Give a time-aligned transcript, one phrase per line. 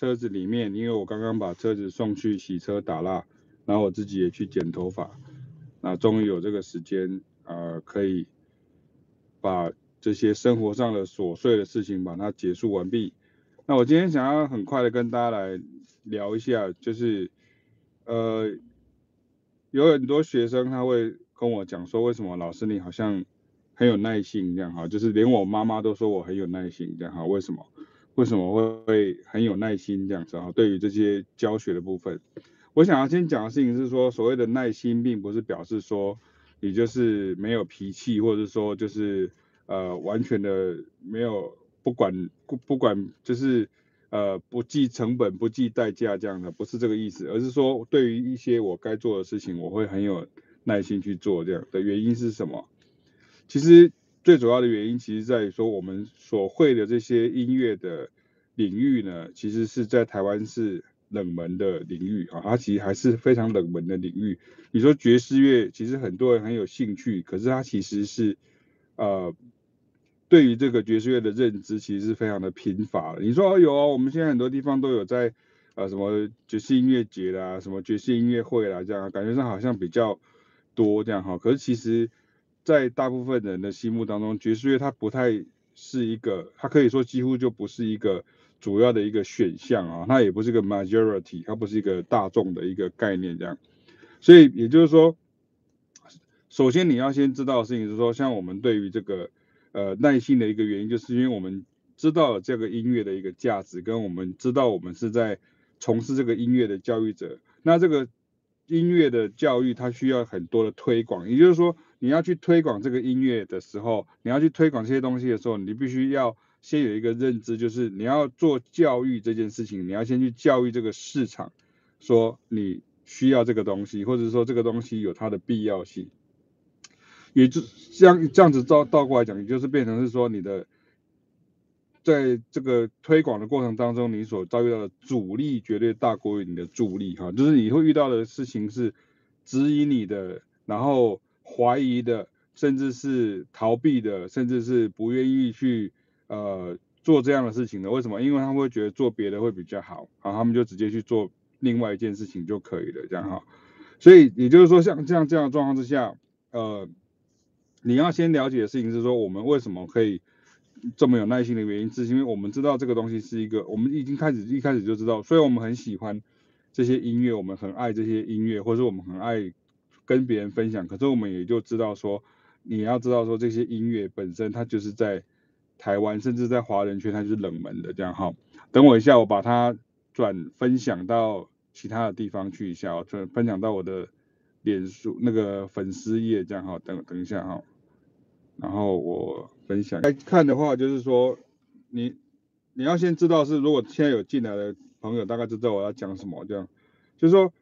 [0.00, 3.22] 车子里面，因为我刚刚把车子送去洗车打蜡，
[3.66, 5.10] 然后我自己也去剪头发，
[5.82, 8.26] 那终于有这个时间，呃，可以
[9.42, 13.12] 把这些生活上的琐碎的事情把它结束完毕。
[13.66, 15.60] 那我今天想要很快的跟大家来
[16.04, 17.30] 聊一下，就是
[18.06, 18.56] 呃，
[19.70, 23.22] 有很多学生他会跟我讲说，为什么老师你好像
[23.74, 27.66] 很有耐心这样哈，就是连我妈妈都说我很有耐心这样哈，为什么？
[28.20, 30.52] 为什么会会很有耐心这样子啊？
[30.54, 32.20] 对于这些教学的部分，
[32.74, 36.18] 我想要先讲的事情是说，所谓的耐心，并不是表示说
[36.60, 39.30] 你就是没有脾气，或者是说就是
[39.64, 43.66] 呃完全的没有不管不不管就是
[44.10, 50.26] 呃不计成本不计代价这样的，不是这个意思，而是说对于一些我该做的事情，我会很有
[50.64, 52.68] 耐心去做这样的原因是什么？
[53.48, 53.90] 其实。
[54.22, 58.10] 最主要的原因，其实在于说，我们所会的这些音乐的
[58.54, 64.38] 领域呢，其实是在台湾是冷门的领域啊，它其实还是非常冷门的领域。
[64.72, 68.36] 你说爵士乐，其实很多人很有兴趣，可是它其实是
[68.96, 69.34] 呃，
[70.28, 73.22] 对于这个爵士乐的认知，其实是非常的贫乏的。
[73.22, 75.32] 你说有啊，我们现在很多地方都有在
[75.76, 80.20] 呃什么爵士音乐节啦，什么爵士音乐会啦，这样感觉上好像比较
[80.74, 82.10] 多这样哈，可是其实。
[82.62, 85.44] 在大部分人的心目当中，爵士乐它不太
[85.74, 88.22] 是一个，它可以说几乎就不是一个
[88.60, 93.56] 主要的一个选项啊，它也不是一个 majority，它不是一个大众的一个概念这样。
[94.20, 95.16] 所以也就是说，
[96.50, 99.30] 首先你要先知道的事情是说，像我们对于这个
[99.72, 101.64] 呃耐心的一个原因，就是因为我们
[101.96, 105.38] 知道了这个音乐的一个价值，跟我们知道我们是在
[105.78, 108.06] 从事这个音乐的教育者，那这个
[108.66, 111.74] 音乐的教育它需要很多的推广，也就是说。
[112.02, 121.52] 你要去推广这个音乐的时候，你要去推广这些东西的时候，你必须要先有一个认知，就是你要做教育这件事情，你要先去教育这个市场，
[121.98, 126.08] 说你需要这个东西，或者说这个东西有它的必要性。
[127.34, 127.60] 也就
[127.92, 130.66] 这样这样子倒倒过来讲，也就是变成是说你的
[132.02, 138.94] 在这个推广的过程当中，你所遭遇到的阻力绝对大过于你的助力哈，就是你会遇到的事情是
[139.44, 141.20] 指引你的，然后。
[141.56, 145.92] 怀疑的，甚至是逃避的，甚至是不愿意去
[146.28, 147.90] 呃做这样的事情的。
[147.90, 148.20] 为什么？
[148.20, 153.42] 因为他们会觉得做别的会比较好，然后，他们就直接去做另外一件事情就可以了，这样哈。
[153.98, 156.14] 所以也就是说，像这样这样的状况之下，
[156.52, 156.88] 呃，
[157.82, 160.20] 你要先了解的事情是说，我们为什么可以
[160.96, 166.22] 这么有耐心的原因，是因为我们知道这个东西是一个，我们已经开始一开始就知道，所以我们很喜欢
[166.72, 169.52] 这些音乐，我们很爱这些音乐，或者我们很爱。
[170.10, 172.24] 跟别人分享，可是我们也就知道说，
[172.64, 175.22] 你要知道说这些音乐本身它就是在
[175.78, 178.34] 台湾，甚至在华人圈它就是冷门的这样哈。
[178.72, 179.76] 等我一下，我把它
[180.12, 184.08] 转分享到其他的地方去一下，我转分享到我的
[184.62, 186.80] 脸书那个粉丝页这样哈。
[186.84, 187.62] 等等一下哈，
[188.56, 191.38] 然后我分享来看的话，就是说
[191.88, 192.16] 你
[192.72, 196.66] 你要先知道是如果现在有进来的朋友，大概知道我要讲什么这样，
[197.16, 197.52] 就是说。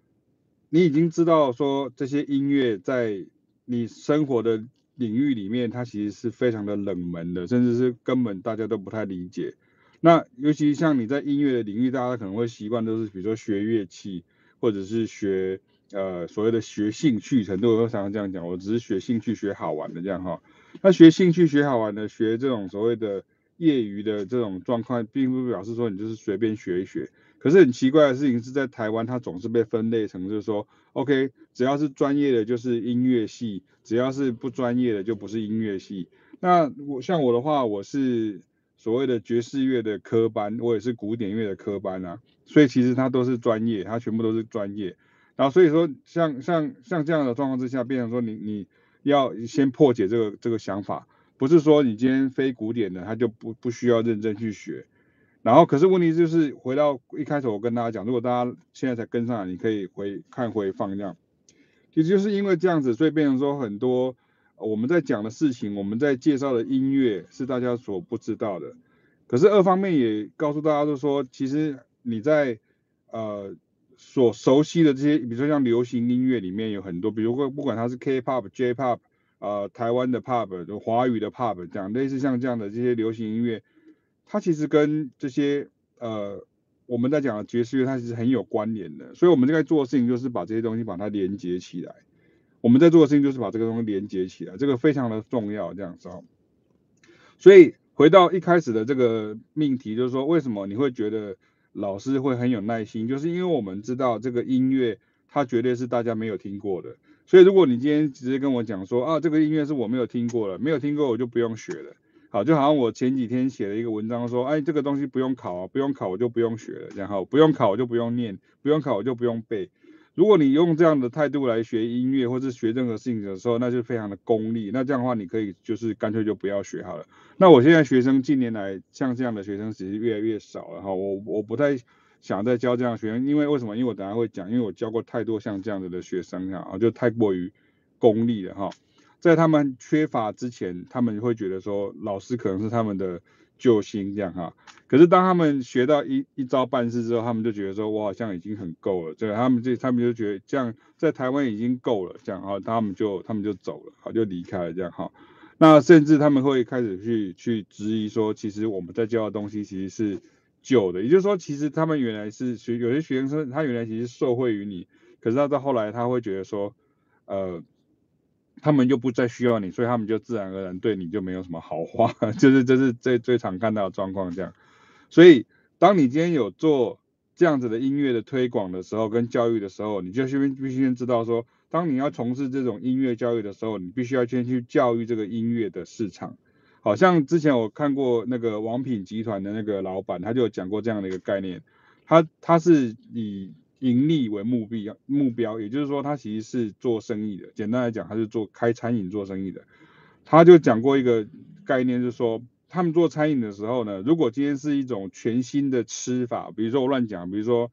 [0.71, 3.25] 你已经知道说这些音乐在
[3.65, 4.65] 你生活的
[4.97, 9.55] 领域里面，它其实是非常的冷门的，甚至是根本大家都不太理解。
[10.01, 14.25] 那尤其像你在音乐的领域，大家可能会习惯都是比如说学乐器，
[14.61, 15.61] 或者是学
[15.93, 20.43] 呃所谓的学兴趣，程度，我常常这样讲，我只是学兴趣学好玩的这样哈。
[20.83, 23.25] 那学兴趣学好玩的，学这种所谓的
[23.57, 27.11] 业余的这种状况，并不表示说你就是随便学一学。
[27.39, 36.09] 可是很奇怪的事情是在台湾，它总是被分类成就是说，OK，只要是专业的就是音乐系，只要是不专业的就不是音乐系。
[36.41, 38.41] 那我像我的话，我是
[38.77, 44.97] 所谓的爵士乐的科班，我也是古典乐的科班啊，所以其实它都是专业，它全部都是专业。
[45.37, 48.67] 然后所以说像像像这样的状况之下，变成说你你
[49.05, 51.07] 要先破解这个这个想法，
[51.37, 54.87] 不是说你今天非古典的，他就不不需要认真去学。
[55.41, 61.17] 然后，可是问题就是回到一开始我跟大家讲，如果大家现在才跟上来，你可以回看回放这样。
[61.95, 64.15] 其实就是因为这样子，所以变成说很多
[64.57, 68.75] 我们在讲的事情，我们在介绍的音乐是大家所不知道的。
[69.27, 72.59] 可是二方面也告诉大家，就说其实你在
[73.11, 73.55] 呃
[73.97, 78.99] 所熟悉的这些，比如说像流行音乐里面有很多，比如说不管它是 K-pop、J-pop，
[79.39, 83.63] 呃台湾的 pop、就华语的 pop，这样类似像这样的这些流行音乐。
[84.29, 86.47] 它其实跟这些呃
[86.87, 89.15] 我们在讲的爵士乐，它其实很有关联的。
[89.15, 91.97] 所以我们在做的事情就是把这些东西把它连接起来。
[92.61, 96.25] 我们在做的事情就是把这个东西连接起来，这个非常的重要，这样子哦。
[97.39, 101.37] 所以回到一开始的这个命题，就是说为什么你会觉得
[101.73, 104.99] 老师会很有耐心，就是因为我们知道这个音乐
[105.29, 106.97] 它绝对是大家没有听过的，
[107.27, 111.95] 所以如果你今天直接跟我讲说啊，这个音乐是我没有听过的，没有听过我就不用学了。
[112.31, 119.71] 好，就好像我前几天写了一个文章说，哎，这个东西不用考啊，不用考我就不用学了，然后不用考我就不用念，不用考我就不用背。
[120.15, 124.71] 如果你用这样的态度来学音乐或是学任何事情的时候，那就非常的功利。
[124.73, 127.07] 那这样的话，你可以就是干脆就不要学好了。
[127.37, 131.79] 那我现在学生近年来像这样的学生其实越来越少了哈，我我不太
[132.21, 133.77] 想再教这样学生，因为为什么？
[133.77, 137.51] 因为我等下会讲，因为我教过太多像这样子的学生啊，就太过于
[137.99, 138.71] 功利了哈。
[139.21, 143.21] 在他们缺乏之前，他们会觉得说老师可能是他们的
[143.59, 144.55] 救星这样哈。
[144.87, 155.11] 可是当他们学到一一招半式之后，他们就觉得说我好像已经很够了，这个他们就他们就觉得这样在台湾已经够了这样哈，他们就他们就走了，好就离开了这样哈。
[155.59, 160.21] 那甚至他们会开始去去质疑说，其实我们在教的东西其实是
[160.63, 164.87] 旧的，也就是说，其实他们原来是学有些学生他原来其实受惠于你，
[165.21, 166.73] 可是他到后来他会觉得说，
[167.27, 167.61] 呃。
[168.63, 174.53] 他们就不再需要你，所以他们就自然而然对你就没有什么好话， 就是这是最最常看到的状况这样。
[175.11, 175.47] 所以，
[175.79, 176.99] 当你今天有做
[177.35, 186.37] 这样子的音乐的推广的时候，跟教育的时候，你就先必须先知道说，当你要从事这种音乐教育的时候，你必须要先去教育这个音乐的市场。
[186.81, 191.63] 好像之前我看过那个王品集团的那个老板，他就有讲过这样的一个概念，
[192.07, 193.53] 他他是以。
[193.81, 197.49] 盈利为目标，目标，也就是说，他其实是做生意的。
[197.55, 199.63] 简单来讲，他是做开餐饮做生意的。
[200.25, 201.27] 他就讲过一个
[201.65, 207.71] 概念，就是说，他们做餐饮的时候呢，如果今天是一种全新的吃法，比如说我乱讲，比如说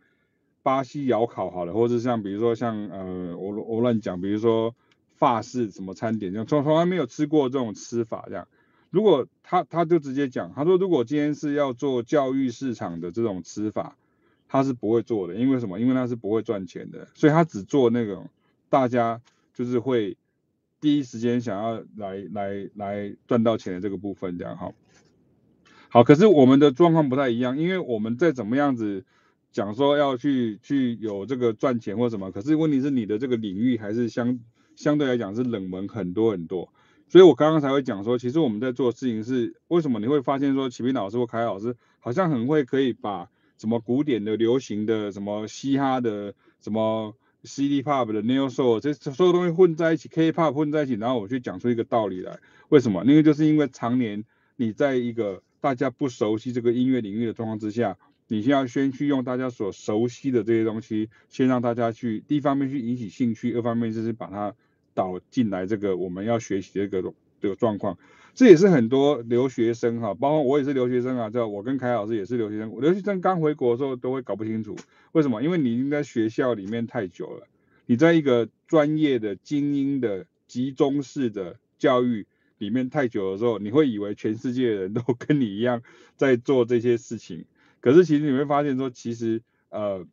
[0.61, 4.75] 巴西窑烤好了，或者像比如说像呃我我乱讲，比如说
[5.15, 8.47] 法式什么餐点，这样从从来没有吃过这种吃法这样。
[8.91, 13.97] 如果他他就直接讲，他说如果今天是要做教育市场的这种吃法。
[14.55, 15.79] 他是不会做的，因为什么？
[15.79, 18.29] 因为他是不会赚钱的，所以他只做那种
[18.69, 19.21] 大家
[19.53, 20.15] 就是会
[20.79, 24.71] 第一时间想要来来来赚到钱的这个部分，这样哈。
[25.89, 29.03] 好，可是我们的状况不太一样，因为我们再怎么样子
[29.51, 34.39] 讲说要去去有这个赚钱或什么，可是问题是你的这个领域还是相
[34.75, 36.69] 相对来讲是冷门很多很多，
[37.09, 43.29] 所以我刚刚才会讲说，其实我们在做事情是为什么你会发现说启明老师或凯老师好像很会可以把。
[43.57, 52.39] 什么古典的、流行的、什么嘻哈的、什么 City Pop 的、Neo Soul，这所有东西混在一起，K-Pop 混在一起，然后我去讲出一个道理来。
[52.69, 53.03] 为什么？
[53.03, 54.23] 那个就是因为常年
[54.55, 57.97] 你在一个大家不熟悉这个音乐领域的状况之下，
[58.27, 64.55] 你先要先去用大家所熟悉的这些东西，先让大家去一方面去引起兴趣，二方面就是把它
[64.95, 67.97] 导进来这个我们要学习的这个这个状况。
[68.35, 72.69] 这也是很多留学生哈，包括我也是留学生啊，这我跟凯老师也是留学生。
[72.81, 74.75] 留学生刚回国的时候都会搞不清楚
[75.13, 77.47] 为什么，因为你已经在学校里面太久了，
[77.85, 82.27] 你在一个专业的精英的集中式的教育
[82.57, 85.81] 里面太久的时候，你会以为全世界的人都 跟你一样
[86.17, 87.45] 在做这些事情，
[87.79, 90.05] 可是其实你会发现说，其实呃。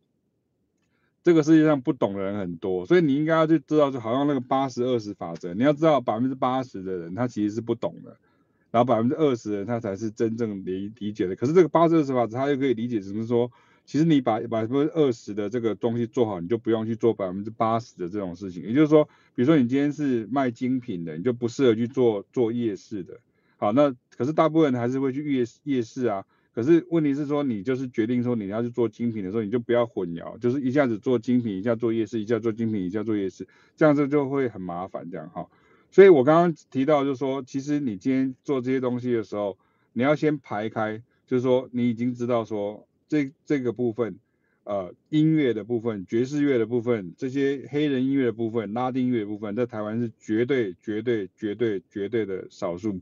[1.23, 8.17] 这个世界上不懂的人很多，所以你应该要去知道，就好像那个八十二十法则，你要知道百分之八十的人他其实是不懂的，
[8.71, 11.35] 然后百分之二十的人他才是真正理理解的。
[11.37, 13.49] 可是这个八十二十法则，他又可以理解成说，
[13.85, 18.61] 其实你把百分之二十的这个东西做好，你就不用去做百分之八十的这种事情。
[18.63, 23.17] 也就是说，比如说你今天是卖精品的，你就不适合去做做夜市的。
[23.55, 26.25] 好，那可是大部分人还是会去夜夜市啊。
[26.53, 35.47] 可是问题是说，你就是决定说你要去做精品的时候，你就不要混淆，就是一下子做精品，一下做夜市，一下做精品，一下做夜市，这样子就会很麻烦，这样哈。
[35.89, 39.57] 所以我刚刚提到就是说，其实你今天做这些东西的时候，
[39.93, 44.19] 你要先排开，就是说你已经知道说这这个部分，
[44.63, 52.99] 呃，音乐的部分、爵士乐的部分、这些黑人音乐的部分、拉丁乐的部分，在台湾是绝对、绝对、绝对、绝对的少数。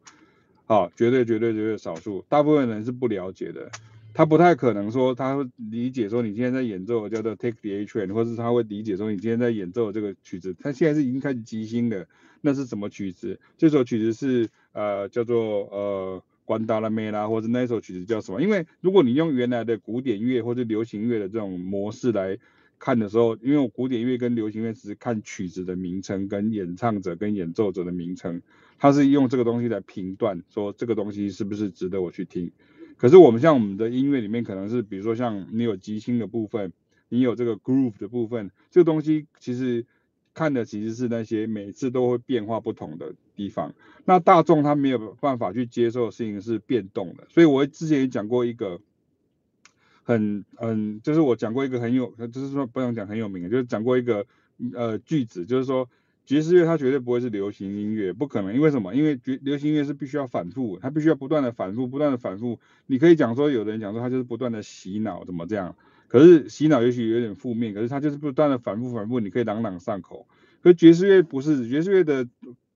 [0.72, 3.70] 好，绝对绝对绝对少数，大部分人是不了解的，
[4.14, 12.08] 他不太可能说他会理解说你今天在演奏叫做 Take the A Train，或者是他会理解说你今天在演奏这个曲子，他现在是已经开始即兴的，
[12.40, 13.38] 那是什么曲子？
[13.58, 18.42] 这首曲子是呃叫做呃关达拉梅拉，或者那首曲子叫什么？
[18.42, 22.38] 因为如果你用原来的古典乐或者流行乐的这种模式来
[22.80, 28.42] 看的时候，因为我古典乐跟流行乐只是看曲子的名称跟演唱者跟演奏者的名称。
[28.82, 32.52] 他是用这个东西来评断，说这个东西是不是值得我去听。
[32.98, 36.74] 可是我们像我们的音乐里面，可能是比如说像你有即兴的部分，
[37.08, 39.86] 你有这个 groove 的部分，这个东西其实
[40.34, 43.76] 看的其实是那些每次都会变化不同的地方。
[44.06, 47.28] 那大众他没有办法去接受的事情是变动的。
[47.30, 48.82] 所以我之前也讲过一个
[50.02, 54.26] 很很，就是我讲过一个很有，就是说不能讲很有名的，就是讲过一个
[54.74, 55.88] 呃句子，就是说
[56.32, 58.96] 爵士乐它绝对不会是流行音乐，不可能，因为什么？
[58.96, 62.58] 因为绝流行音乐是必须要反复，它必须要不断的反复，不断的反复。
[62.86, 65.76] 你可以讲说，有的人讲说它就是不断的洗脑，怎么这样？
[66.08, 70.26] 可是洗脑也许有点负面，可是它就是不断的反复反复，你可以朗朗上口。
[70.64, 72.26] 可爵士乐不是，爵士乐的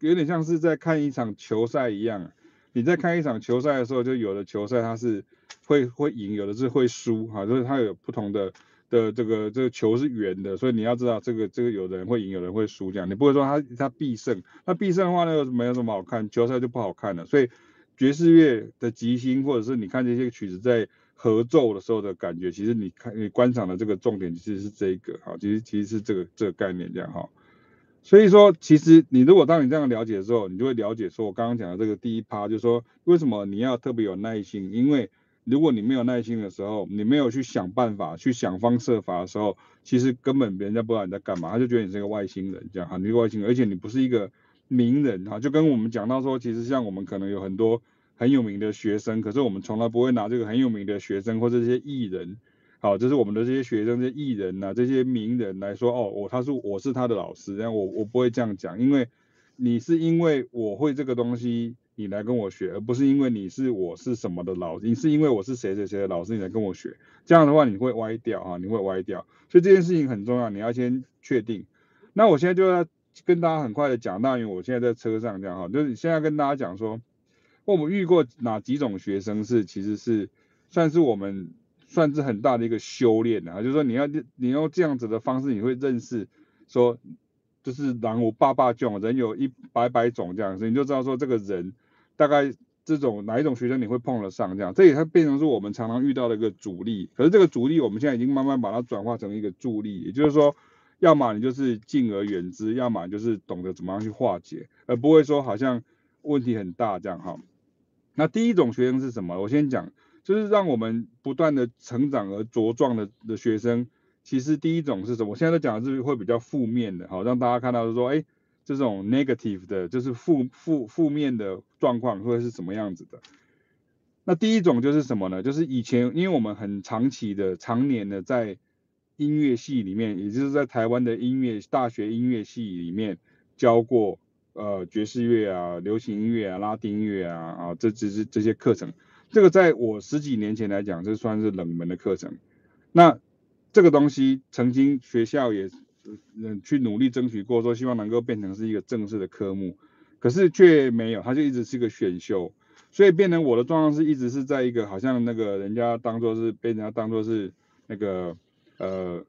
[0.01, 2.31] 有点像是在看一场球赛一样，
[2.73, 5.23] 你在看一场球赛的时候，就有的球赛它是。
[5.67, 8.53] 会会赢，有的是会输，哈，就是它有不同的
[8.89, 17.25] 的这个这个球是圆的，所以你要知道这个这个有的人会赢，有人会输，这样你不会说他他必胜，那必胜的话呢，没有什么好看，球赛就不好看了。
[17.25, 17.49] 所以
[17.97, 27.27] 爵士乐的即兴，或者是你看这些曲子在合奏的时候的感觉，其实你看你观赏的这个重点其实是这个，哈，其实其实是这个这个概念这样哈。
[28.03, 35.09] 所以说，其实你如果当你这样了解的时候，你就会了解说，我刚刚讲的这个第一趴，就是说为什么你要特别有耐心，因为。
[35.45, 44.31] 如果你没有耐心的时候，你没有去想办法，去想方设法的时候，其实根本别人家不知道你在干嘛，他就觉得你是个外星人这样哈，你是外星人，而且你不是一个
[44.67, 47.79] 名人哈，就跟我们讲到说，其实像我们可能有很多
[48.15, 52.37] 很有名的学生，可是我们从来不会拿这个很有名的学生或这些艺人，
[52.79, 59.07] 好，就是我们的这些学生、这些艺人呐、啊，这些名人来说，哦，我他是我是他的老师，这样我我不会这样讲，因为
[59.55, 61.75] 你是因为我会这个东西。
[61.97, 71.65] 你来跟我学，而不是因为你是我是什么的老师，你是因为我是谁谁谁的老师，你来跟我学，这样的话你会歪掉啊，你会歪掉，所以这件事情很重要，你要先确定。
[72.11, 72.85] 那我现在就要
[73.23, 76.99] 跟大家很快的讲，那因为我现在在车上这样哈，就是现在跟大家讲说，
[77.63, 80.29] 我们遇过哪几种学生是其实是
[80.69, 81.51] 算是我们
[81.87, 86.27] 算是很大的一个修炼啊，就是说你要你用这样子的方式，你会认识
[86.67, 86.97] 说，
[87.63, 91.73] 就是人有百百种，人有一百百种这样子，你就知道说这个人。
[92.17, 92.53] 大概
[92.83, 94.73] 这种哪一种学生你会碰得上这样？
[94.73, 97.09] 这也它变成是我们常常遇到的一个阻力。
[97.15, 100.55] 可是这个阻力我们现在已经慢慢把它转化成一个助力，也就是说，
[100.99, 105.81] 要么你就是敬而远之，要么就是懂得怎么样去化解，而不会说好像
[106.21, 107.37] 问题很大这样哈。
[108.13, 109.41] 那第一种学生是什么？
[109.41, 109.91] 我先讲，
[110.23, 113.87] 就是让我们不断的成长而茁壮的的学生。
[114.23, 115.31] 其实第一种是什么？
[115.31, 118.23] 我现在在讲的是会比较负面的，好让大家看到是说，哎。
[118.65, 123.21] 这种 negative 的，就是负负负面的状况会是什么样子的？
[124.23, 125.43] 那第一种就是什么呢？
[125.43, 128.57] 就是以前因为我们很长期的、常年的在
[129.17, 133.19] 音乐系里面，也就是在台湾的音乐大学音乐系里面
[133.55, 134.17] 教过
[134.53, 138.91] 呃爵士乐啊、流行音乐啊、拉丁音乐啊啊这这这这些课程，
[139.29, 142.39] 这个在我十几年前来讲，这算是冷门的课程。
[142.91, 143.19] 那
[143.71, 145.69] 这个东西曾经学校也。
[146.35, 149.77] 嗯，去努力争取过，说希望能够变成是一个正式的科目，
[150.19, 152.51] 可是却没有，它就一直是一个选修，
[152.91, 157.51] 所以变成我的状况是一直是在一个好像那个人家当做是被人家当做是
[157.87, 158.37] 那个
[158.77, 159.23] 呃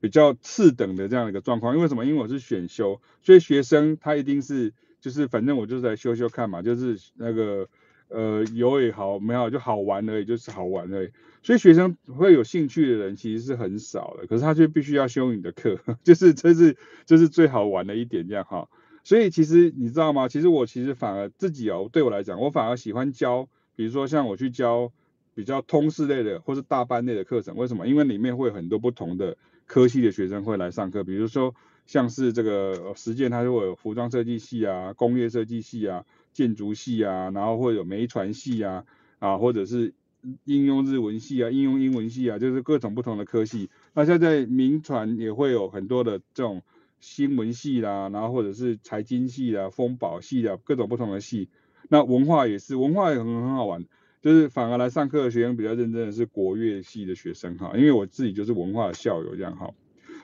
[0.00, 2.04] 比较次等的这样一个状况，因为什么？
[2.04, 7.68] 因为我是选修，所以学生他一定是就是反正我就是来修修看嘛，就是那个。
[8.10, 11.10] 呃，有也好，没好就好玩而已，就是好玩而已。
[11.48, 16.76] 所以学生会有兴趣的人其实是很少的，可是他却必须要修你的课，就是这是
[17.06, 18.68] 这是最好玩的一点，这样哈。
[19.02, 20.28] 所以其实你知道吗？
[20.28, 24.92] 其实我其实反而自己哦，对我来讲，我反而喜欢教，比如说像我去教
[25.34, 27.86] 比较通识类的或是大班类的课程，为什么？
[27.88, 31.54] 因为里面会有很多不同的科系的学生会来上课，比如说
[31.86, 36.04] 像是这个实践，它就会有服装设计系啊，工业设计系啊。
[36.34, 38.84] 建筑系啊，然后会有媒传系啊，
[39.18, 39.94] 啊，或者是
[40.44, 43.70] 应用日文系啊，应用英文系啊，就是各种不同的科系。
[43.94, 46.62] 那现在民传也会有很多的这种
[47.00, 51.48] 新闻系啦，然后或者是财经系啊、风保系啊，各种不同的系。
[51.88, 53.84] 那文化也是，文化也很很好玩，
[54.20, 59.72] 就是反而来上课的学生比较认真的是国乐系的学生哈，因为我自己就是文化的校友这样哈，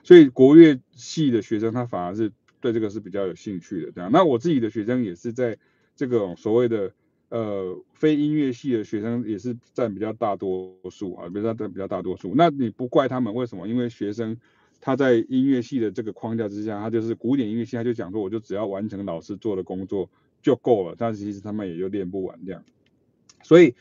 [0.02, 4.10] 所以国乐系的学生他反而是对这个是比较有兴趣的这样。
[4.12, 5.58] 那我自己的学生也是在。
[5.96, 6.92] 这个所谓的
[7.34, 12.32] 呃非音乐系的学生也是占比较大多数啊，比较占比较大多数。
[12.36, 13.66] 那你不怪他们，为什么？
[13.66, 14.36] 因为学生
[14.80, 20.08] 他在音乐系的这个框架之下，他就是古典音乐系，他就讲说，我就只要完成老师做的工作
[20.42, 20.94] 就够了。
[20.96, 22.62] 但是其实他们也就练不完这样。
[23.42, 23.74] 所以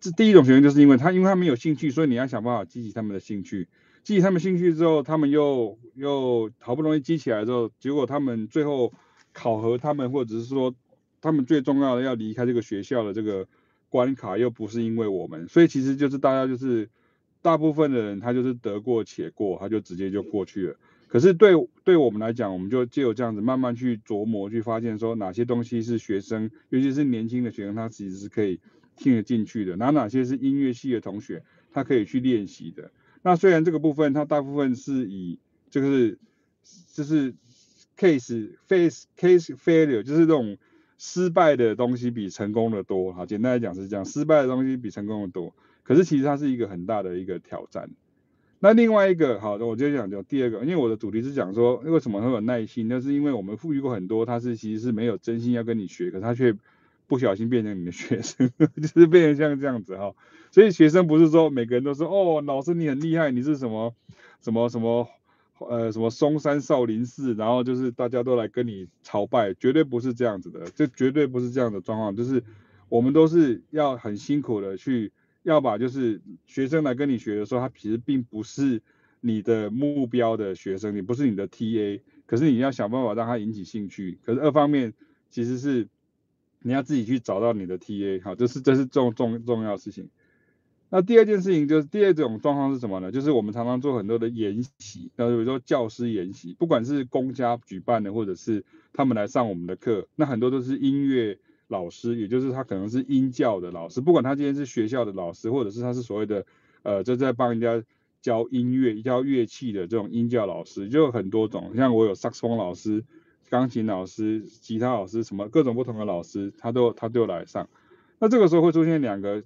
[0.00, 3.68] 这第一种学生就是因为他，因为他们有兴趣，所以你要想办法激起他们的兴趣。
[4.02, 8.92] 激起他们兴趣之后，他们又又好不容易激起来之后，结果他们最后
[9.32, 10.74] 考核他们，或者是说。
[11.20, 13.46] 他们最重要的要离开这个学校的这个
[13.88, 16.88] 关卡，又不是因为我们，所以其实就是大家就是
[17.42, 20.76] 大部分的人，他就是得过且过，他就直接就过去了。
[21.08, 21.52] 可是对
[21.84, 28.60] 对我们来讲，我们就借由这样子慢慢去琢磨，去发现说哪些东西是学生，尤其是年轻的学生，他其实是可以
[28.96, 32.90] 听得进去的，哪哪些是音乐系的同学，他可以去练习的。
[33.22, 35.38] 那虽然这个部分，它大部分是以
[35.70, 36.18] 就是
[36.92, 37.34] 就是
[37.96, 40.58] case face case failure，就是这种
[40.98, 43.12] 失败的东西比成功的多。
[43.12, 45.54] 哈，简单来讲是这样，失败的东西比成功的多。
[45.82, 47.90] 可是其实它是一个很大的一个挑战。
[48.58, 56.56] 那另外一个好的，我就讲讲第二个，因为我的主题是讲说为什么会有耐心，那是因为我们赋予过很多，他是其实是没有真心要跟你学，可他却
[57.06, 58.50] 不小心变成你的学生，
[58.80, 60.14] 就是变成像这样子哈。
[60.50, 63.94] 所以学生不是说每个人都说哦，老师你很厉害，你是什么
[64.40, 65.06] 什么什么
[65.58, 72.42] 呃什么嵩山少林寺，然后就是大家都来跟你朝拜，绝对不是这样子的，这绝对不是这样的状况，就是
[72.88, 75.12] 我们都是要很辛苦的去。
[75.42, 78.82] 要把就是学生来跟你学的时候，他其实并不是
[79.20, 84.18] 你的目标的学生，你不是你的 TA，可是你要想办法让他引起兴趣。
[84.24, 84.92] 可是二方面
[85.30, 85.86] 其实是
[86.62, 90.08] 你要自己去找到你的 TA，好，这是这是重重重要的事情。
[90.90, 93.12] 那第二件事情就是第二种状况是什么呢？
[93.12, 101.38] 就是我们常常做很多的研习，那比如说教师研习，不管是公家举办的，或者是他们来上我们的课，那很多都是音乐。
[101.68, 106.46] 老师，也就是他可能是音教的老师，不管他今天是学校的老师，或者是他是所谓的
[106.84, 107.82] 呃，就在帮人家
[108.22, 111.72] 教音乐、教乐器的这种音教老师，就有很多种。
[111.74, 113.02] 像我有萨克斯风老师、
[113.50, 117.68] 钢琴老师、吉他老师，什么各种不同的老师，他都他都来上。
[118.20, 119.42] 那这个时候会出现两个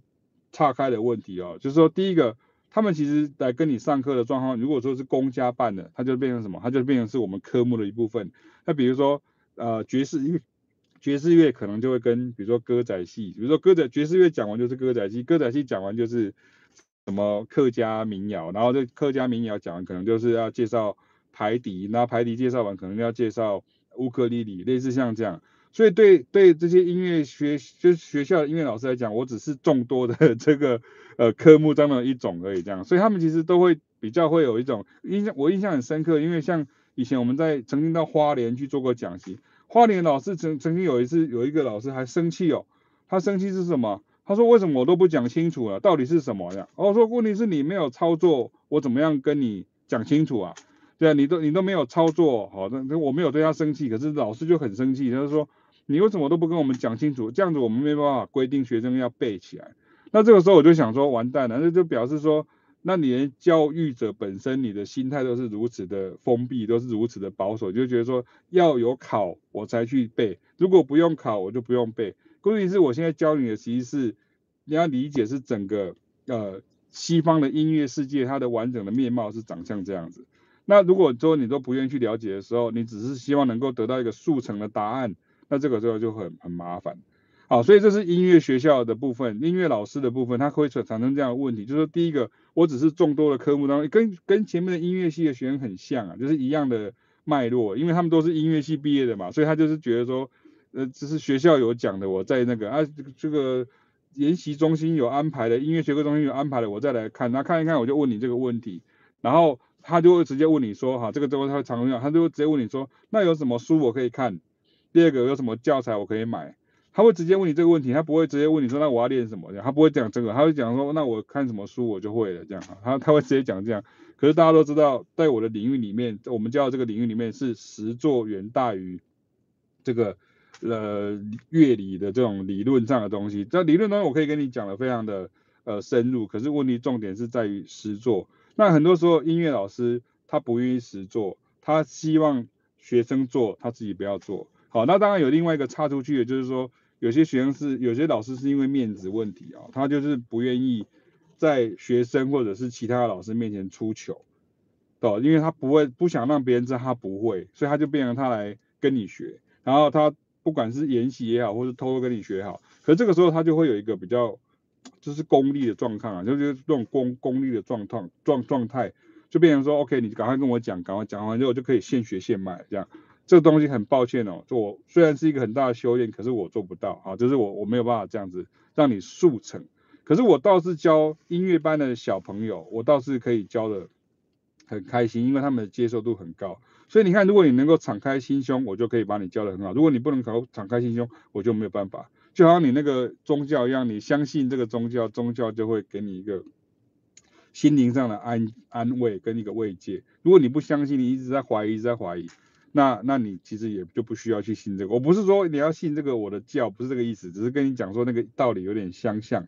[0.53, 2.37] 岔开的问题哦，就是说第一个，
[2.71, 6.61] 他们其实来跟你上课的状况，如果说是公家办的，他就变成什么？
[6.63, 8.31] 他就变成是我们科目的一部分。
[8.65, 9.23] 那比如说
[9.57, 10.41] 呃爵士乐。
[11.03, 16.35] 爵士乐可能就会跟，比如说歌仔戏，比如说歌仔爵士乐讲完就是歌仔戏，歌仔戏讲完就是
[17.07, 20.99] 什么客家民谣，然后这客家民谣讲完可能就是要介绍
[21.33, 23.65] 排笛，那排笛介绍完可能要介绍
[23.97, 25.41] 乌克丽丽，类似像这样。
[25.73, 30.81] 所以对对这些音乐学就是学校的音乐老师来讲，我只是众多的 这个
[31.17, 32.83] 呃科目当中的一种而已，这样。
[32.85, 39.39] 所以他们其实都会比较会有一种印象，我印象很深刻，因为像以前我们在曾经到花莲去做过讲习。
[39.69, 42.67] 花莲老师曾曾经有一次，有一个老师还生气哦，
[43.09, 44.03] 他生气是什么？
[44.27, 45.79] 他说为什么我都不讲清楚啊？
[45.79, 46.69] 到底是什么呀？
[46.75, 50.55] 我说问题是你没有操作，我怎么样跟你讲清楚啊？
[50.99, 55.49] 对啊，你都你都没有操作，好，那我没有对他生气，可是老师就很生气，他就说
[55.91, 57.31] 你为什么都不跟我们讲清楚？
[57.31, 59.73] 这样子我们没办法规定学生要背起来。
[60.13, 62.47] 那这个时候我就想说完蛋了，那就表示说。
[62.83, 72.15] 那你连教育者本身，你的心态都是如此的封闭，都是如此的保守，就觉得说要有考我才去背，如果不用考我就不用背。
[72.41, 74.15] 关键是我现在教你的其实是
[74.65, 80.25] 你要理解是整个呃西方的音乐世界，它的完整的面貌是长像这样子。
[80.65, 85.15] 那如果说你都不愿意去了解的时候，你只是希望能够得到一个速成的答案，
[85.51, 86.97] 那这个时候就很很麻烦。
[87.49, 96.93] 好，所以这是音乐学校的部分，音乐老师的部分，它会产生这样的问题，就是第一个，我只是众多的科目当中，跟跟前面的音乐系的学生很像啊，就是一样的
[97.25, 100.31] 脉络，因为他们都是音乐系毕业的嘛，所以他就是觉得说，
[100.71, 102.87] 呃，这是学校有讲的，我在那个啊
[103.17, 103.67] 这个
[104.15, 108.81] 研习中心有安排的，音乐学科中心有安排的，我再来看，那看一看我就问你这个问题，
[109.21, 114.39] 然后他就会直接问你说，哈，这个之后他会常用，他就直接问你说，那有什么书我可以看？
[114.93, 116.57] 第二个有什么教材我可以买？
[116.93, 119.53] 他会直接问你这个问题，他不会直接问你说，那我要练什么？
[119.63, 123.85] 他不会讲这个，他会讲说，那我看什么书我就会了这样哈，他他会直接讲这样。
[124.17, 129.01] 可是大家都知道，在我的领域里面，我们教的这个领域里面是实作远大于
[129.85, 130.17] 这个
[130.61, 133.45] 呃乐理的这种理论上的东西。
[133.45, 135.31] 在理论中我可以跟你讲的非常的
[135.63, 138.29] 呃深入，可是问题重点是在于实作。
[138.57, 142.49] 那很多时候音乐老师他不愿意实作，他希望
[142.79, 144.49] 学生做，他自己不要做。
[144.73, 150.87] 好，那当然有另外一个插出去的，就是说有些学生是，有些老师是因为面子问题啊，他就是不愿意
[151.37, 154.25] 在学生或者是其他的老师面前出糗，
[155.01, 164.39] 对，因为他不会不想让别人知道他不会，所以他就变成他来跟你学，然后他不管是研习也好，或是偷偷跟你学也好，可这个时候他就会有一个比较
[165.01, 168.93] 就是功利的状况啊，就是这种功功利的状况状状态，
[169.31, 172.87] 就变成说 OK，你赶快跟我讲，赶快讲完之后就可以现学现卖这样。
[173.31, 179.67] 这个东西很抱歉哦，就我虽然是一个很大的修炼，可是我做不到啊，就是我我没有办法这样子让你速成。
[180.03, 183.89] 可是我倒是教音乐班的小朋友，我倒是可以教得
[184.67, 186.61] 很开心，因为他们的接受度很高。
[186.89, 192.11] 所以你看，如果你能够敞开心胸，我就可以把你教得很好；如果你不能敞敞开心胸，我就没有办法。
[192.35, 196.43] 就好像你那个宗教一样，你相信这个宗教，宗教就会给你一个
[197.53, 200.03] 心灵上的安安慰跟一个慰藉。
[200.23, 202.29] 如果你不相信，你一直在怀疑，一直在怀疑。
[202.73, 209.47] 那那你其实也就不需要去信这个，我不是说你要信这个我的教，不是这个意思，只是跟你讲说那个道理有点相像。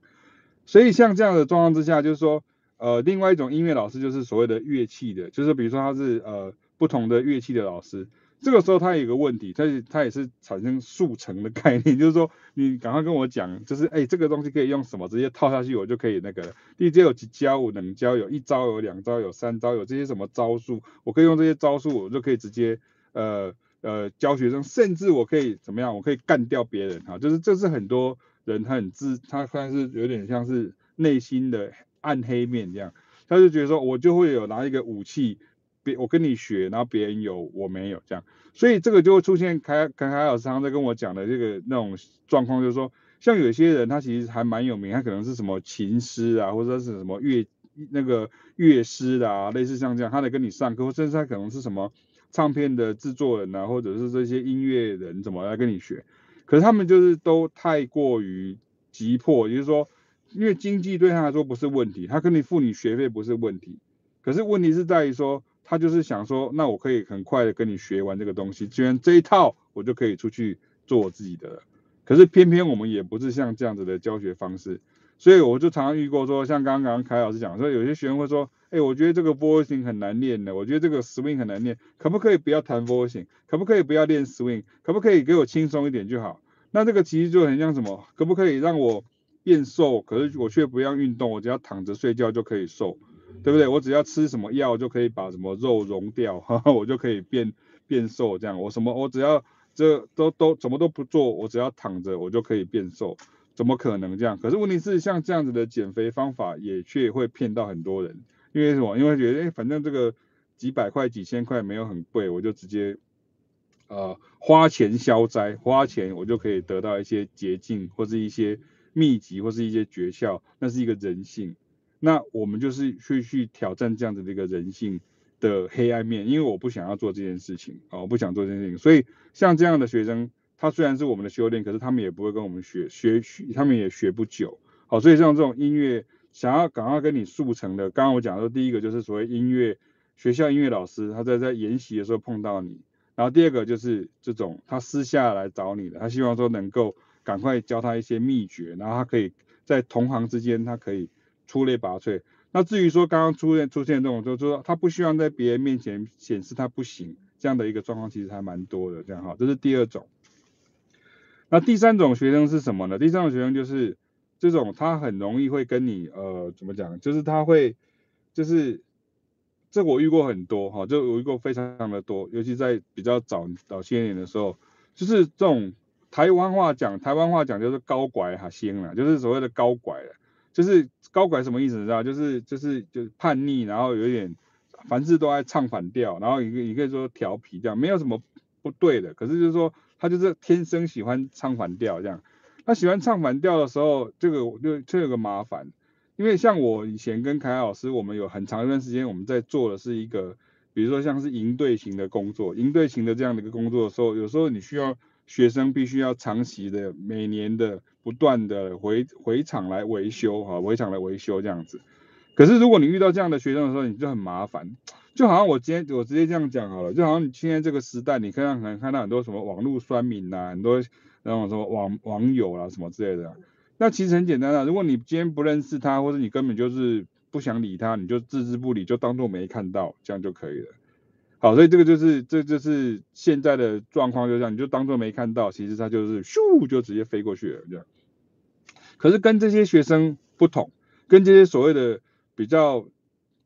[0.66, 2.42] 所以像这样的状况之下，就是说，
[2.78, 8.08] 呃，另外一种音乐老师就是所谓的乐器的，就是比如说他是呃不同的乐器的老师。
[8.40, 16.52] 这个时候他有一个问题，他他也是产生速成的概念， 就是说你赶快跟我讲，就是哎这个东西可以用什么，直接套下去我就可以那个了。
[16.76, 22.80] 你只有几招，我能教有一招有两招有三招有这些什么招数，我可以用这些招数，我就可以直接
[23.12, 32.92] 呃呃教学生，甚至我可以怎么样，我可以干掉别人哈，就是这是很多人他很自，他算是有点像是内心的暗黑面这样，
[33.28, 35.38] 他就觉得说我就会有拿一个武器。
[35.84, 38.22] 别我跟你学，然后别人有我没有这样，
[38.54, 41.98] 所以这个就会出现凯凯凯老师常常在跟我讲的这个那种
[42.28, 47.44] 状况，就是说，像有些人他其实还蛮有名，他可能是什么琴师啊，或者是什么乐
[47.90, 51.92] 那个乐师的啊，类似像这样，他来跟你上课，甚至他可能是什么
[52.32, 56.04] 唱片的制作人啊，或者是这些音乐人怎么来跟你学，
[56.44, 58.56] 可是他们就是都太过于
[58.90, 59.88] 急迫，也就是说，
[60.30, 63.78] 因为经济对他来说不是问题，他跟你付你学费不是问题，
[64.22, 65.44] 可是问题是在于说。
[65.64, 71.62] 他就是想说，那我可以很快的跟你学完这个东西，居然这一套我就可以出去做我自己的了。
[72.04, 74.80] 可是偏偏我们也不是像这样子的教学方式，
[75.22, 84.64] 所以我就常常遇过说，像刚刚凯老师讲说，有些学生会说，哎，我觉得这个 voice 很难练的，我觉得这个 swing 很难练，可不可以不要弹 voice 可不可以不要练 swing？
[84.82, 86.40] 可不可以给我轻松一点就好？
[86.72, 88.04] 那这个其实就很像什么？
[88.16, 89.04] 可不可以让我
[89.44, 90.00] 变瘦？
[90.00, 92.98] 可是我却不要运动，我只要躺着睡觉就可以瘦。
[93.44, 93.68] 对不对？
[93.68, 97.52] 我只要吃什么药就可以把什么肉融掉，哈哈，我就可以变
[97.86, 98.60] 变瘦这样。
[98.60, 99.42] 我什么我只要
[99.74, 103.16] 这都都什么都不做，我只要躺着我就可以变瘦，
[103.54, 104.38] 怎么可能这样？
[104.38, 108.20] 可是问题是像这样子的减肥方法也却会骗到很多人，
[108.52, 108.96] 因为什么？
[108.96, 110.14] 因为觉得哎，反正这个
[110.56, 112.96] 几百块几千块没有很贵，我就直接
[113.88, 118.58] 呃花钱消灾，花钱我就可以得到一些捷径或是一些
[118.92, 121.56] 秘籍或是一些诀窍，那是一个人性。
[121.98, 125.00] 那我们就是去去挑战这样子的一个人性
[125.38, 130.30] 的黑暗面，因为我不想要做这件事情啊，我不想做这件事情，所以像这样的学生，
[130.62, 133.20] 他虽然是我们的修炼，可是他们也不会跟我们学学，
[133.52, 139.76] 他们也学不久，好，所以像这种音乐想要赶快跟你速成的，刚刚我讲的第一个就是所谓音乐
[140.14, 142.80] 学校音乐老师，他在在研习的时候碰到你，
[143.16, 146.94] 然后第二个就是这种他私下来找你的，他希望说能够
[147.24, 149.32] 赶快教他一些秘诀，然后他可以
[149.64, 151.10] 在同行之间，他可以。
[151.44, 152.22] 出类拔萃。
[152.50, 159.02] 那至于说刚刚出现出现这种，就是说他不希望在别人面前显示他不行这样的一个状况，其实还蛮多的。
[159.02, 160.06] 这样哈，这是第二种。
[161.52, 162.98] 那第三种学生是什么呢？
[162.98, 163.98] 第三种学生就是
[164.38, 166.98] 这种，他很容易会跟你呃怎么讲？
[166.98, 167.76] 就是他会
[168.32, 168.80] 就是
[169.70, 174.56] 这我遇过很多哈，就我遇过非常的多，尤其在比较早早些年的时候，
[174.94, 175.74] 就是这种
[176.10, 180.14] 台湾话讲台湾话讲就是高拐哈先了，就是所谓的高拐了。
[180.54, 181.76] 就是高拐什么意思？
[181.76, 182.02] 你知道？
[182.02, 184.34] 就是就是就是叛逆，然后有点
[184.88, 188.22] 凡事都爱唱反调，然后你可你可以说调皮这样，没有什么
[188.62, 189.12] 不对的。
[189.12, 192.20] 可是就是说他就是天生喜欢唱反调这样。
[192.66, 195.68] 他喜欢唱反调的时候，这个就就有个麻烦，
[196.16, 200.36] 因为像我以前跟凯凯老师，我们有很长一段时间我们在做的是一个，
[200.74, 204.98] 比如说像是营队型的工作，营队型的这样的一个工作的时候，有时候你需要。
[205.24, 211.80] 学生必须要长期的、每年的、不断的回回场来维修哈，回场来维修这样子。
[212.34, 214.76] 可是如果你遇到这样的学生的时候，你就很麻烦。
[215.14, 220.82] 就好像我今天我直接这样讲好了，就好像你现在这个时代，你看到可能看到很多什么网络酸民呐，很多
[221.22, 223.34] 那种什么网网友啊什么之类的。
[223.76, 230.68] 那其实很简单啊，如果你今天不认识他，或者你根本就是不想理他，你就置之不理，就当做没看到，这样就可以了。
[231.40, 237.84] 好，所以这个就是这就是现在的状况，就这样，你就当做没看到，其实他就是咻就直接飞过去了这样。
[238.96, 240.70] 可是跟这些学生不同，
[241.08, 242.00] 跟这些所谓的
[242.34, 242.88] 比较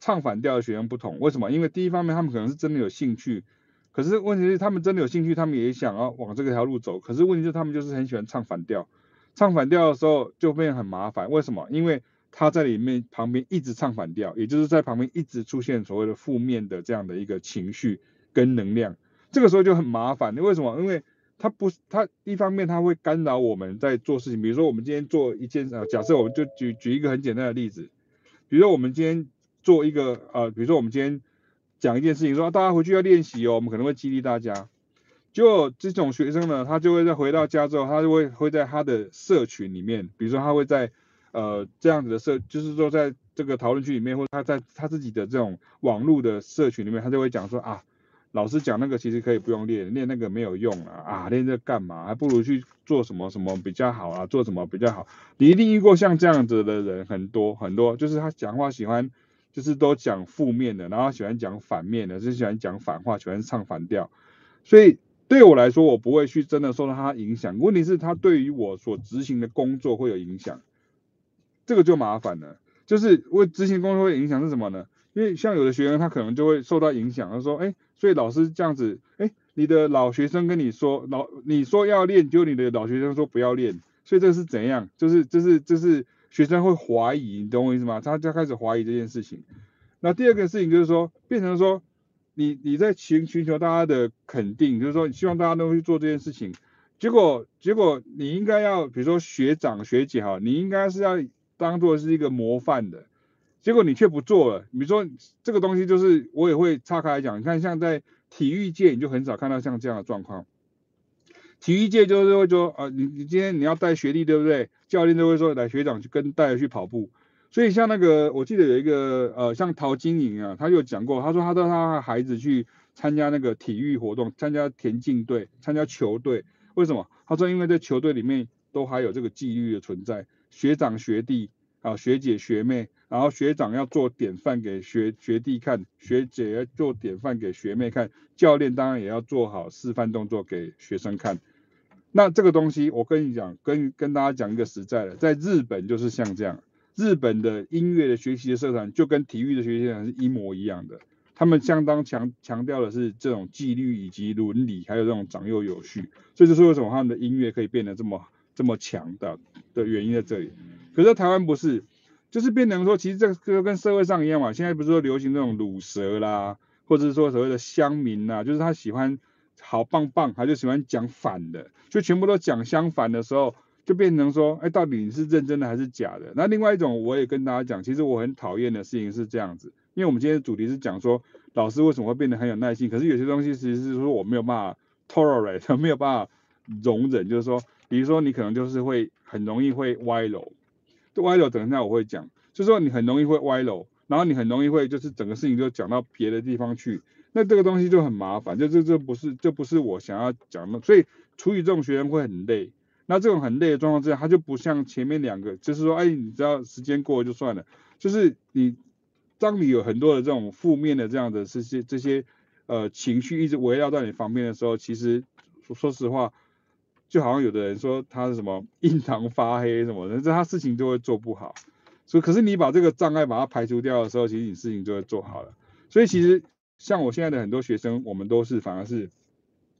[0.00, 1.50] 唱反调的学生不同，为什么？
[1.50, 3.44] 因为第一方面他们可能是真的有兴趣，
[3.92, 8.88] 可是问题是他们真的有兴趣，他们也想要往这个条路走，可是问题是他们就是很喜欢唱反调，
[9.34, 11.30] 唱反调的时候就变很麻烦。
[11.30, 11.68] 为什么？
[11.70, 18.00] 因为他在里面旁边一直唱反调，也就是在旁边一直出现所谓的负面的这样的一个情绪
[18.34, 18.96] 跟能量，
[19.32, 20.34] 这个时候就很麻烦。
[20.36, 20.78] 为什么？
[20.78, 21.02] 因为
[21.38, 24.42] 他不，他一方面他会干扰我们在做事情。
[24.42, 27.88] 比如说我们今天做一件啊，假设我们就举举一个很简单的例子，
[28.48, 29.26] 比如说我们今天
[29.62, 31.20] 做一个呃，比如说我们今天
[31.78, 34.68] 讲一件事情，说大家回去要练习哦，我们可能会激励大家。
[35.32, 40.90] 就这种学生呢，他就会在回到家之后，他就会会在他的社群里面，比如说他会在。
[41.32, 47.84] 呃，这样子的社，就是说在这个讨论区里面，或者他在他自己的这种网络的社群里面，他就会讲说啊，
[48.32, 52.04] 老师讲那个其实可以不用练，练那个没有用啊，啊，练这干嘛？
[52.04, 55.06] 还不如去做什么什么比较好啊，做什么比较好？
[55.38, 59.10] 你一定遇过像这样子的人很多很多，就是他讲话喜欢
[59.52, 64.10] 就是都讲负面的，然后喜欢讲反面的，就是喜欢讲反话，喜欢唱反调。
[64.64, 67.58] 所以对我来说，我不会去真的受到他影响。
[67.58, 70.60] 问题是，他对于我所执行的工作会有影响，
[71.64, 72.58] 这个就麻烦了。
[72.84, 74.86] 就是为执行工作会影响是什么呢？
[75.14, 84.88] 因为像有的学生，他可能就会受到影响，他说，哎，所以老师这样子，哎，你的老学生跟你说，老你说要练，就你的老学生说不要练，所以这是怎样？
[84.96, 88.00] 就是就是就是学生会怀疑，你懂我意思吗？
[88.00, 89.42] 他就开始怀疑这件事情。
[90.00, 91.82] 那第二个事情就是说，变成说，
[92.34, 96.52] 你你在寻寻求大家的肯定，就是说你希望大家都去做这件事情，
[96.98, 101.16] 结果结果你应该要，比如说学长学姐哈，你应该是要
[101.56, 103.06] 当做是一个模范的。
[103.66, 105.04] 结果你却不做了，比如说
[105.42, 108.00] 这个东西就是我也会岔开来讲，你看像在
[108.30, 110.46] 体育界你就很少看到像这样的状况。
[111.58, 114.70] 体育界就是会说啊，你你今天你要带学弟对不对？
[114.86, 117.10] 教练都会说来学长去跟带去跑步。
[117.50, 126.44] 所以像那个我记得有一个呃像陶晶莹啊，他有讲过，他说他带他的孩子去参加那个体育活动，参加田径队，参加球队。
[126.74, 127.10] 为什么？
[127.26, 131.50] 他说因为在球队里面都还有这个纪律的存在，学长学弟
[131.80, 132.88] 啊学姐学妹。
[133.08, 141.38] 然后学长要做典范给学学弟看，学姐要做典范给学妹看，教练当然也要做好示范动作给学生看。
[142.10, 146.60] 那这个东西，我跟你讲，跟跟大家讲一个实在的，在日本就是像这样，
[146.96, 150.98] 日本的音乐的学习的社团就跟体育的学习社团是一模一样的，
[151.36, 156.10] 他们相当强强调的是这种纪律以及伦理，还有这种长幼有序。
[156.34, 159.38] 所以这是为什么他们的音乐可以变得这么这么强的
[159.74, 160.50] 的原因在这里。
[160.94, 161.84] 可是台湾不是。
[162.36, 164.52] 就是变成说，其实这个跟社会上一样嘛。
[164.52, 169.18] 现在不是说流行那种卤蛇啦，或者是说所谓的乡民呐，就是他喜欢
[169.58, 173.54] 好棒棒，他就喜欢讲反的，就全部都讲相反的时候，
[173.86, 176.34] 就变成说，哎，到底你是认真的还是假的？
[176.36, 181.22] 那另外一种，我也跟大家讲，其实我很讨厌的事情是这样子，因为我们今天的主题是讲说，
[181.54, 186.30] 老师为什么会变得很有耐心，可是有些东西其实是说我没有办法 tolerate， 没有办法
[186.82, 190.52] 容忍，就是说，比如说你可能就是会很容易会歪楼。
[191.20, 197.02] 歪楼，等一下我会讲，就是说你很容易会歪楼，然后你很容易会就是整个事情就讲到别的地方去，
[197.32, 201.04] 那这个东西就很麻烦，就这这不是这不是我想要讲的，所以
[201.36, 202.72] 处于这种学生会很累。
[203.08, 207.64] 那这种很累的状况之下，他就不像前面两个，就是说，哎，你知道时间过了就算了，
[207.98, 208.74] 就是你
[209.38, 212.24] 当你有很多的这种负面的这样的这些这些
[212.66, 215.22] 呃情绪一直围绕在你旁边的时候，其实
[215.74, 216.32] 说实话。
[217.16, 221.54] 就好像有的人说他是什么印堂发黑什么的，这他事情就会做不好。
[222.04, 225.54] 所以可是你把这个障碍把它排除掉的时候，其实你事情就会做好了。
[225.88, 226.42] 所以其实
[226.76, 229.08] 像我现在的很多学生，我们都是反而是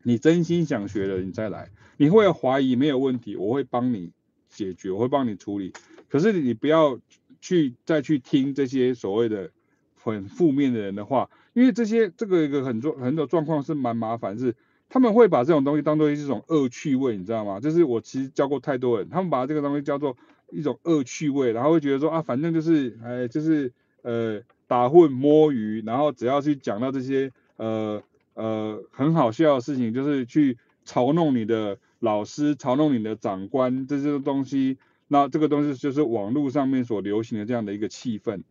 [0.03, 1.68] 你真心想学的，你再来。
[1.99, 4.12] 你会怀疑没有问题，我会帮你
[4.49, 5.75] 解决，我会帮你处理。
[6.09, 6.99] 可是你不要
[7.42, 9.51] 去再去听这些所谓的
[9.94, 14.55] 很负面的人的话，因为这些这个一个很多很多状况是蛮麻烦是。
[14.88, 17.61] 他们会把这种东西当做一种恶趣味，你知道吗？
[17.61, 20.16] 就是我其实教过太多人，他们把这个东西叫做
[20.51, 23.72] 一种恶趣味，然后会觉得说啊，反正就是哎，就是
[24.03, 28.03] 呃打混摸鱼，然后只要去讲到这些呃
[28.35, 38.42] 呃很好笑的事情，就是去嘲弄你的老师，嘲弄你的长官这些东西，那这个东西就是网络上面所流行的这样的一个气氛。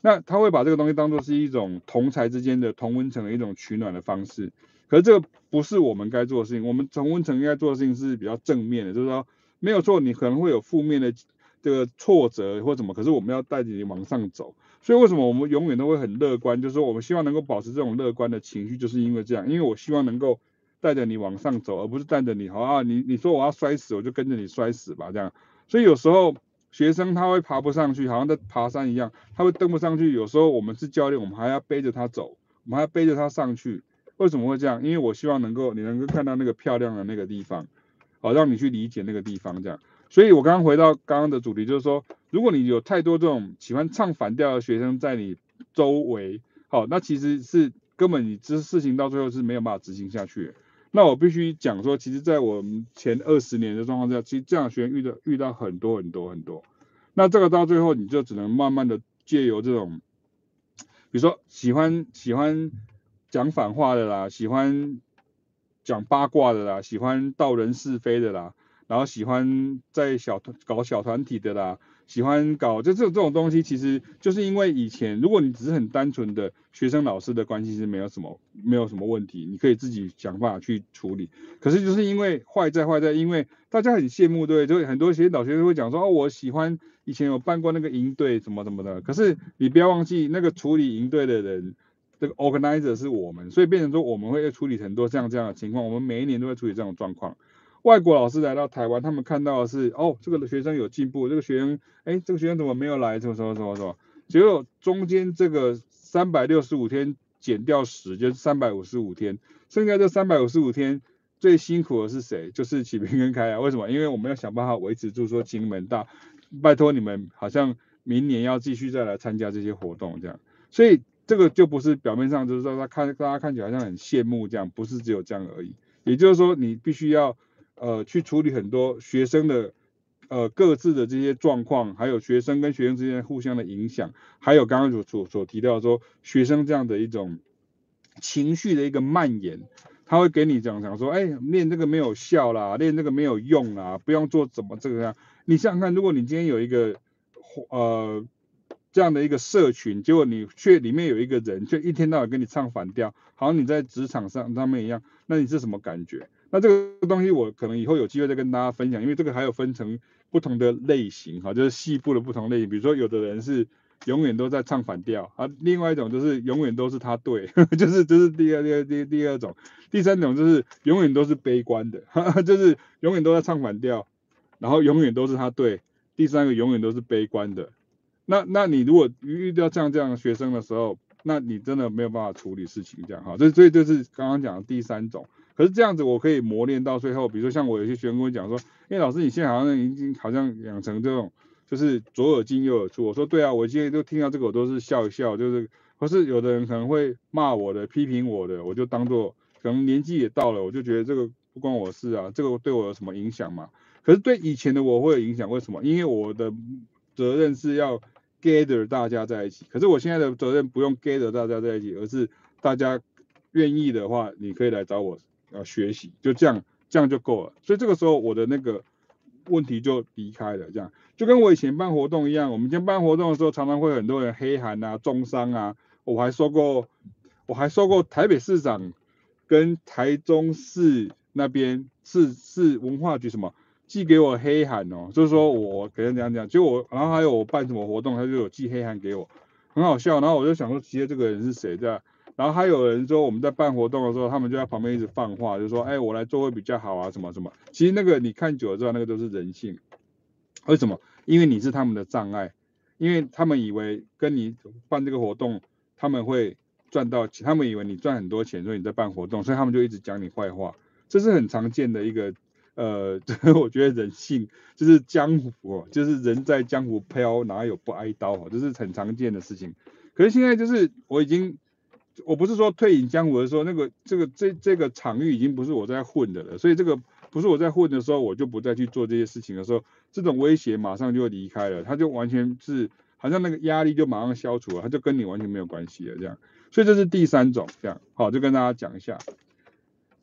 [0.00, 4.52] 那他会把这个东西当做是一种同侪之间的同温层的一种取暖的方式。
[4.94, 9.26] 可是这个不是我们该做的事情，我们同温层应该做的事情是比较正面的，就是说
[9.58, 11.12] 没有错，你可能会有负面的
[11.60, 14.54] 这个挫折或怎么，可是我们要带着你往上走。
[14.80, 16.62] 所以为什么我们永远都会很乐观？
[16.62, 20.38] 就是说我们希望能够保持这种乐观的情绪，就是因为这样，因为我希望能够
[20.80, 25.32] 带着你往上走，而不是带着你好啊，你你说我要摔死，我就跟着你摔死吧这样。
[25.66, 26.36] 所以有时候
[26.70, 30.12] 学生他会爬不上去，好像在爬山一样，他会登不上去。
[30.12, 33.82] 有时候我们是教练，我们还要背着他走，我们还要背着他上去。
[34.16, 34.82] 为什么会这样？
[34.82, 37.66] 因为我希望能够你能够看到那个漂亮的那个地方，
[38.20, 39.78] 好让你去理解那个地方这样。
[40.08, 45.36] 所以我刚刚回到刚刚的主题，就是说，如果你有太多这种喜欢唱反调的学生在你
[45.72, 50.54] 周围，好，那其实是根本你这事情到最后是没有办法执行下去。
[50.92, 56.62] 那我必须讲说，其实，在我们前二十年的状况下，其实这样学生遇到遇到很多很多很多。
[57.14, 60.00] 那这个到最后，你就只能慢慢的借由这种，
[61.10, 62.70] 比如说喜欢喜欢。
[63.34, 65.00] 讲反话的啦，喜欢
[65.82, 68.54] 讲八卦的啦，喜欢道人是非的啦，
[68.86, 81.28] 然后喜欢在小团搞小团体的啦，喜欢搞就这这种东西，其实就是因为以前如果你只是很单纯的学生老师的关系是没有什么没有什么问题，你可以自己想办法去处理。
[81.58, 89.00] 可是就是因为坏在坏在，因为大家很羡慕，对，就很多学老学生会讲说哦，我喜欢以前有办过那个营队什么什么的。
[89.00, 91.74] 可是你不要忘记那个处理营队的人，
[92.24, 97.36] 这个 organizer 是我们，所以变成说我们会处理很多像这样的情况，我们每一年都会处理这种状况。
[97.82, 103.20] 外国老师来到台湾，他们看到的是哦，这个学生有进步，这个学生，哎，这个学生怎么没有来？
[103.20, 103.98] 什么什么什么什么？
[104.26, 111.02] 结果中间这个三百六十五天减掉十，就是三百五十五天，剩下这三百五十五天
[111.38, 112.50] 最辛苦的是谁？
[112.52, 113.60] 就是启明跟凯雅。
[113.60, 113.90] 为什么？
[113.90, 116.06] 因为我们要想办法维持住说金门大，
[116.62, 120.40] 拜托你们，好像明年要继续再来参加这些活动这样。
[120.70, 125.74] 所以这个就不是表面上就是说他看大家看起来好像很羡慕这样，不是只有这样而已。
[126.04, 127.36] 也就是说，你必须要。
[127.76, 129.74] 呃，去处理很多学生的
[130.28, 137.40] 呃各自的这些状况，还有学生跟学生之间互相的影响，还有刚刚所所所提到说学生这样的一种
[138.20, 139.62] 情绪的一个蔓延，
[140.06, 145.16] 他会给你讲讲说，哎，练这个没有效啦，练这个没有用啦，不用做怎么这个样。
[145.44, 146.94] 你想想看，如果你今天有一个
[147.70, 148.24] 呃
[148.94, 156.28] 这样的一个社群，结果你却里面有一个人却一天到晚跟你唱反调，好像你在职场上上面一样，那你是什么感觉？
[156.50, 159.98] 那这个东西我可能以后有机会再跟大家分享，因为这个还有分成
[160.30, 162.68] 不同的类型哈，就是细部的不同类型。
[162.68, 163.66] 比如说有的人是
[164.04, 169.56] 永远都在唱反调啊，另外一种就是永远都是他对， 就是、就是第二第二第第二种，
[169.90, 174.06] 第三种就是永远都是悲观的， 哈哈就是永远都在唱反调，
[174.60, 175.80] 然后永远都是他对，
[176.14, 177.70] 第三个永远都是悲观的。
[178.26, 185.26] 那那你如果遇到这样这样的学生的时候，那你真的没有办法处理事情这样哈，这所以就是刚刚讲的第三种。
[185.54, 188.58] 可是这样子，我可以磨练到最后，比如说像我有些学生跟我讲说，
[188.88, 191.32] 哎，老师，你现在好像已经好像养成这种，
[191.68, 193.04] 就是左耳进右耳出。
[193.04, 195.68] 我说对啊，我今天都听到这个，我都是笑一笑，就是。
[195.96, 203.70] 可是有的人可能会骂我的、批评我的，我就当做可能年纪也到了，我就觉得这个不关我事啊，这个对我有什么影响嘛？
[204.02, 205.82] 可是对以前的我会有影响，为什么？
[205.84, 206.52] 因为我的
[207.14, 208.02] 责任是要
[208.44, 212.28] gather 大家在一起，可是我现在的责任不用 gather 大家在一起，而是
[212.60, 213.00] 大家
[213.52, 215.18] 愿意的话，你可以来找我。
[215.50, 217.52] 要学习，就这样，这样就够了。
[217.62, 218.82] 所以这个时候我的那个
[219.46, 220.68] 问题就离开了。
[220.72, 225.76] 这样就跟我以前办活动一样，我们以前办活动的时候，常常会很多人黑函啊、中伤啊。
[226.02, 226.88] 我还说过，
[227.46, 228.92] 我还说过台北市长
[229.46, 233.54] 跟台中市那边市市文化局什么
[233.94, 239.28] 寄给我黑函哦，就是说我给人讲讲，结果然后还有我办什么活动，他就有寄黑函给我，
[239.72, 240.20] 很好笑。
[240.20, 242.02] 然后我就想说，其实这个人是谁这样？
[242.34, 247.52] 然后还有人说我们在办活动的时候，他们就在旁边一直放话，就说，哎，我来做会比较好啊，什么什么。
[247.70, 249.78] 其实那个你看久了之后，那个都是人性。
[250.66, 251.00] 为什么？
[251.24, 252.52] 因为你是他们的障碍，
[252.98, 254.56] 因为他们以为跟你
[254.88, 255.60] 办这个活动，
[255.96, 256.56] 他们会
[256.90, 260.74] 赚到钱，他们以为你赚很多钱，所以你在办活动，所以他们就一直讲你坏话。
[261.08, 262.34] 这是很常见的一个，
[262.74, 263.20] 呃，
[263.54, 268.48] 我觉得人性就是江湖，就是人在江湖飘，哪有不挨刀？
[268.48, 269.74] 这是很常见的事情。
[270.14, 271.56] 可是现在就是我已经。
[272.24, 276.96] 我不是说退隐江湖的时候，那个这个这这个场域已经不是我在混的了，所以这个
[277.32, 279.82] 不是我在混的时候，我就不再去做这些事情的时候，
[280.12, 286.38] 这种威胁马上就会离开了，他就完全是好像那个压力就马上消除了，他就跟你完全没有关系了这样，
[286.70, 289.18] 所以这是第三种这样，好，就跟大家讲一下。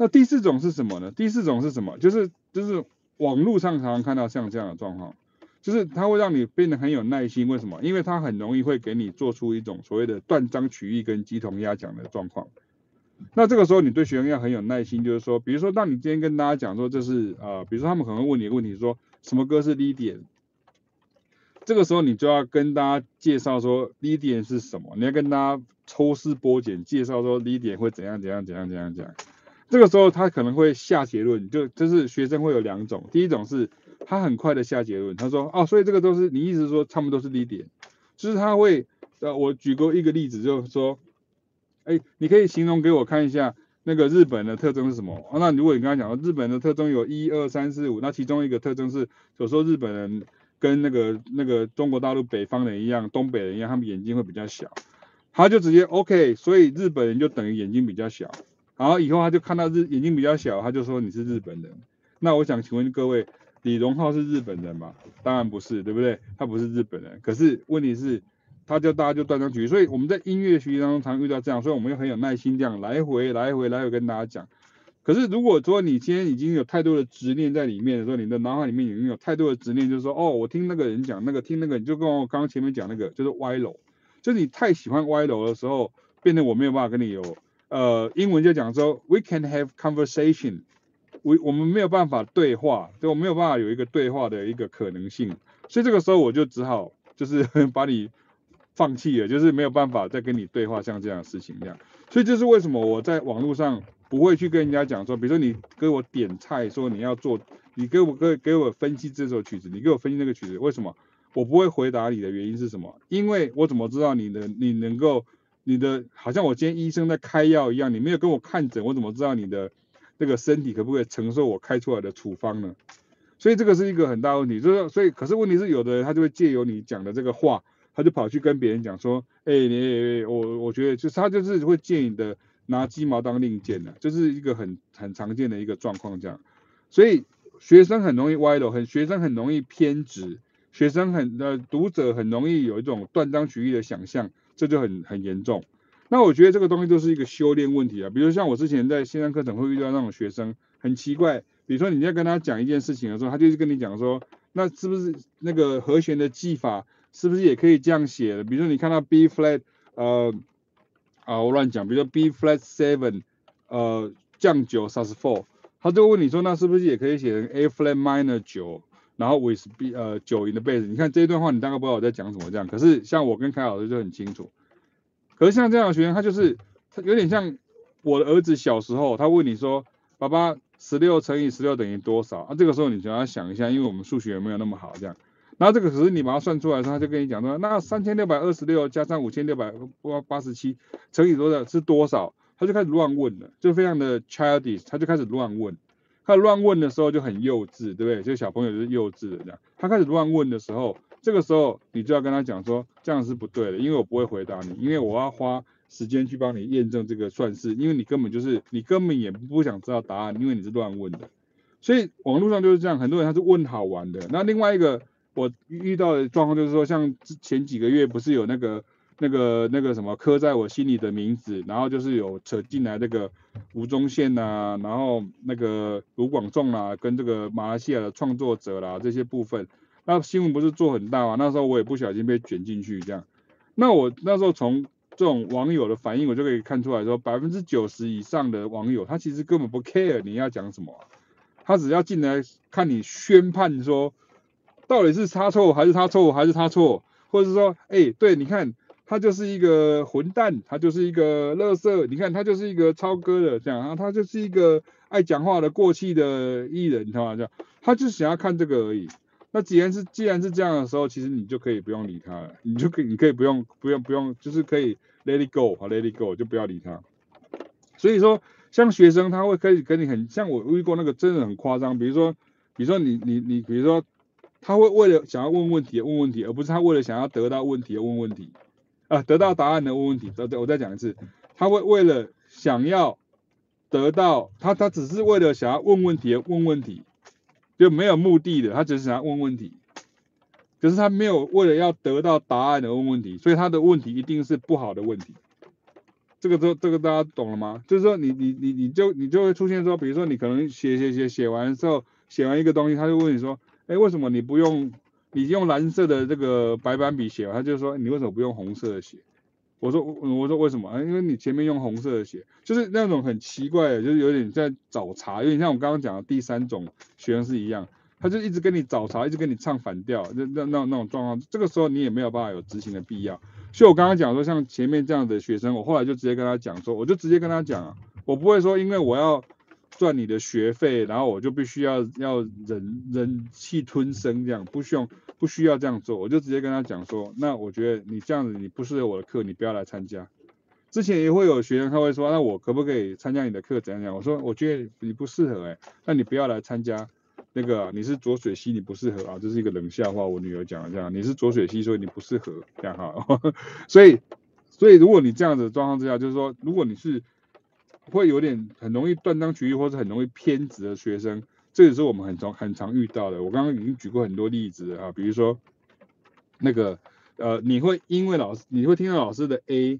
[0.01, 1.11] 那第四种是什么呢？
[1.11, 1.95] 第四种是什么？
[1.99, 2.83] 就是就是
[3.17, 5.13] 网络上常常看到像这样的状况。
[5.61, 7.79] 就是它会让你变得很有耐心，为什么？
[7.83, 12.47] 因为它很容易会给你做出一种所谓的断章取义跟鸡同鸭讲的状况。
[13.35, 20.17] 那这个时候你对学生要很有耐心，就是说，比如说当你今天跟大家讲说这是呃，比如说他们可能会问你问题，说什么歌是 lydia
[21.63, 29.13] 这个时候你就要跟大家介绍说 lydia 是什么，你要跟大家抽丝剥茧介绍说 Lydian 会怎样怎样怎样怎样怎样。
[29.71, 33.71] 这个时候他可能会下结论，就就是学生会有两种，第一种是。
[34.03, 37.65] 他很快的下结论，他说哦，所以这个都是你意思说他们都是 Lydian，
[38.17, 38.87] 就是他会
[39.19, 40.97] 呃，我举过一个例子，就是说，
[41.83, 43.53] 哎，你可以形容给我看一下
[43.83, 45.23] 那个日本的特征是什么？
[45.31, 49.07] 哦，那如果你刚才讲到日本的特征有一二三四五，那其中一个特征是，
[49.37, 50.23] 有时候日本人
[50.57, 54.71] 跟那个那个中国大陆北方人一样，东北人一样，他们眼睛会比较小，
[55.31, 58.31] 他就直接 OK，所以日本人就等于眼睛比较小，
[58.81, 61.71] 然后以后他就看到日眼睛比较小，他就说你是日本人。
[62.17, 63.27] 那我想请问各位。
[63.63, 64.95] 李荣浩是日本人吗？
[65.21, 66.17] 当然不是，对不对？
[66.35, 67.19] 他不是日本人。
[67.21, 68.23] 可是问题是，
[68.65, 69.67] 他就大家就断章取义。
[69.67, 74.47] 所以我们在音乐学习当中常遇到这样，所以我们又很有耐心这样来回来回来回跟大家讲。
[75.03, 83.77] 可是如果说你今天已经有太多的执念在里面的时候，你的脑海里面已经有太多的执念，就是说，哦，我听那个人讲那个，听那个，你就跟我刚刚前面讲那个，就是歪楼，
[84.23, 85.91] 就是你太喜欢歪楼的时候，
[86.23, 87.21] 变得我没有办法跟你有，
[87.71, 90.59] 呃，英文就讲说，we can have conversation，
[91.23, 95.35] 我我们没有办法对话，就我没有办法有一个对话的一个可能性，
[95.69, 97.43] 所以这个时候我就只好就是
[97.73, 98.09] 把你
[98.75, 101.77] 放弃了，就是没有办法再跟你对话，像这样的事情一样，
[102.09, 103.81] 所以这是为什么我在网络上。
[104.11, 107.39] 不会去跟人家讲说，比如说你给我点菜，说你要做，
[107.75, 110.93] 你给我给给我分析这首曲子，你给我分析那个曲子，为什么？
[111.33, 112.93] 我不会回答你的原因是什么？
[113.07, 115.25] 因为我怎么知道你的你能够
[115.63, 119.71] 你的好像我今天医生在开药一样，你没有跟我看诊，我怎么知道你的
[120.17, 122.75] 那个身体可不可以承受我开出来的处方呢？
[123.37, 132.37] 所以这个是一个很大问题，就是所以可是问题是有的人他就会借由你讲的这个话，他就跑去跟别人讲说，哎，你我我觉得就是他就是会借你的。
[132.67, 136.39] 拿鸡毛当令箭的，就是一个很很常见的一个状况，这样，
[136.89, 137.25] 所以
[137.59, 140.39] 学生很容易歪楼，很学生很容易偏执，
[140.71, 144.29] 学生很呃读者很容易有一种断章取义的想象，
[144.61, 145.63] 这就很很严重。
[146.07, 154.21] 那我觉得这个东西都是一个修炼问题啊，比如像我之前在线上课程会遇到那种学生很奇怪，比如说你在跟他讲一件事情的时候，他就是跟你讲说，
[154.53, 158.43] 那是不是那个和弦的记法是不是也可以这样写的？
[158.43, 159.61] 比如说你看到 B flat，
[159.95, 160.33] 呃。
[161.23, 163.21] 啊，我乱讲，比如说 B flat seven，
[163.67, 165.45] 呃，降九 sus four，
[165.79, 168.81] 他就问你说，那是不是也可以写成 A flat minor 九，
[169.21, 170.83] 然后 with B 呃九 in the bass？
[170.87, 172.65] 你看这一段话，你大概不知道我在讲什么这样。
[172.65, 174.49] 可是像我跟凯老师就很清楚。
[175.35, 176.57] 可是像这样的学生，他就是
[176.89, 177.55] 他有点像
[178.01, 179.85] 我的儿子小时候，他问你说，
[180.17, 182.39] 爸爸十六乘以十六等于多少？
[182.39, 185.15] 啊，这个时候你就要想一下，因为我们数学没有那么好这样。
[185.59, 190.77] 然后这个可是你把它算出来的时候，他就跟你讲说，那三千六百二十六加上五千六百八八十七
[191.11, 192.33] 乘以多少是多少？
[192.57, 195.77] 他就开始乱问了，就非常的 childish，他就开始乱问。
[196.25, 198.21] 他乱问的时候就很幼稚，对不对？
[198.21, 199.59] 就小朋友就是幼稚的这样。
[199.77, 211.29] 他开始乱问的时候，这个时候你就要跟他讲说，这样是不对的，因为我不会回答你，因为我要花时间去帮你验证这个算式，因为你根本就是你根本也不想知道答案，因为你是乱问的。
[211.81, 214.27] 所以网络上就是这样，很多人他是问好玩的。
[214.29, 215.01] 那另外一个。
[215.33, 218.83] 我遇到的状况就是说，像之前几个月不是有那个、
[219.21, 223.31] 那个、那个什么刻在我心里的名字，然后就是有扯进来那个
[223.75, 229.67] 吴宗宪呐，然后那个卢广仲啊，跟这个马来西亚的创作者啦这些部分，
[230.05, 231.35] 那新闻不是做很大嘛？
[231.37, 233.23] 那时候我也不小心被卷进去这样。
[233.75, 240.99] 那我那时候从这种网友的反应，我就可以看出来说，百分之九十以上的网友他其实根本不 care 你要讲什么，
[241.63, 242.41] 他只要进来
[242.71, 244.13] 看你宣判说。
[244.87, 248.73] 到底是他错还是他错还是他错，或者是说，哎、对，你看
[249.11, 257.35] 他就是一个混蛋，他就是一个乐色，你看他就是一个超哥的这样啊，他就是一个爱讲话的过气的艺人，你知道吗？
[257.35, 257.51] 这样，
[257.81, 259.09] 他就想要看这个而已。
[259.51, 267.01] 那既然是既然是这样的时候，其实你就可以不用理他了，你就可以你可以不用不用不用，就是可以 let it go 好 let it go 就不要理他。
[267.97, 268.41] 所以说，
[268.71, 272.31] 像学生他会可以跟你很像我遇过那个真的很夸张，比如说
[272.77, 274.01] 比如说你你你比如说。
[274.63, 278.51] 他会为了想要问问题问问题，而不是他为了想要得到问题而问问题，
[279.11, 280.31] 啊，得到答案的问问题。
[280.57, 281.17] 我再讲一次，
[281.57, 283.17] 他会为了想要
[283.89, 287.03] 得到，他他只是为了想要问问题而问问题，
[287.77, 289.73] 就没有目的的，他只是想要问问题。
[290.79, 295.33] 可是他没有为了要得到答案而问问题，所以他的问题一定是不好的问题。
[296.39, 297.83] 这个都这个大家懂了吗？
[297.87, 303.59] 就是说你你你你就你就会出现说，比如说你可能写写写写完之后，写完一个东西，他就问你说。
[303.87, 304.89] 哎，为什么你不用？
[305.33, 307.49] 你用蓝色的这个白板笔写？
[307.51, 309.17] 他就说你为什么不用红色的写？
[309.79, 311.01] 我说我说为什么？
[311.01, 317.87] 因为你前面用红色的写，就是那种很奇怪，就是有点在找茬，有点像我刚刚讲的第三种学生是一样，
[318.19, 323.41] 他就一直跟你找茬，一直跟你唱反调，那那那那种状况，这个时候你也没有办法有执行的必要。
[323.71, 329.43] 所以我刚刚讲说，像前面这样的学生，我后来就直接跟他讲说，我就直接跟他讲啊，我不会说因为我要。
[329.97, 340.27] 赚你的学费，然后我就必须要要忍忍气吞声这样，不需要不需要这样做，我就直接跟他讲说，那我觉得你这样子你不适合我的课，你不要来参加。
[340.89, 344.15] 之前也会有学生他会说，那我可不可以参加你的课怎样讲？
[344.15, 347.07] 我说我觉得你不适合哎，那你不要来参加
[347.53, 353.39] 那个，你是浊水溪你不适合啊，这是一个冷笑话，我女儿讲的这样，你是浊水溪所以你不适合这样哈，
[353.87, 354.19] 所以
[354.69, 357.21] 所以如果你这样子状况之下，就是说如果你是。
[358.17, 361.43] 会有点很容易断章取义，或者很容易偏执的学生，
[361.73, 363.41] 这也是我们很常很常遇到的。
[363.41, 365.57] 我刚刚已经举过很多例子啊，比如说
[366.59, 366.99] 那个
[367.37, 369.99] 呃，你会因为老师，你会听到老师的 A，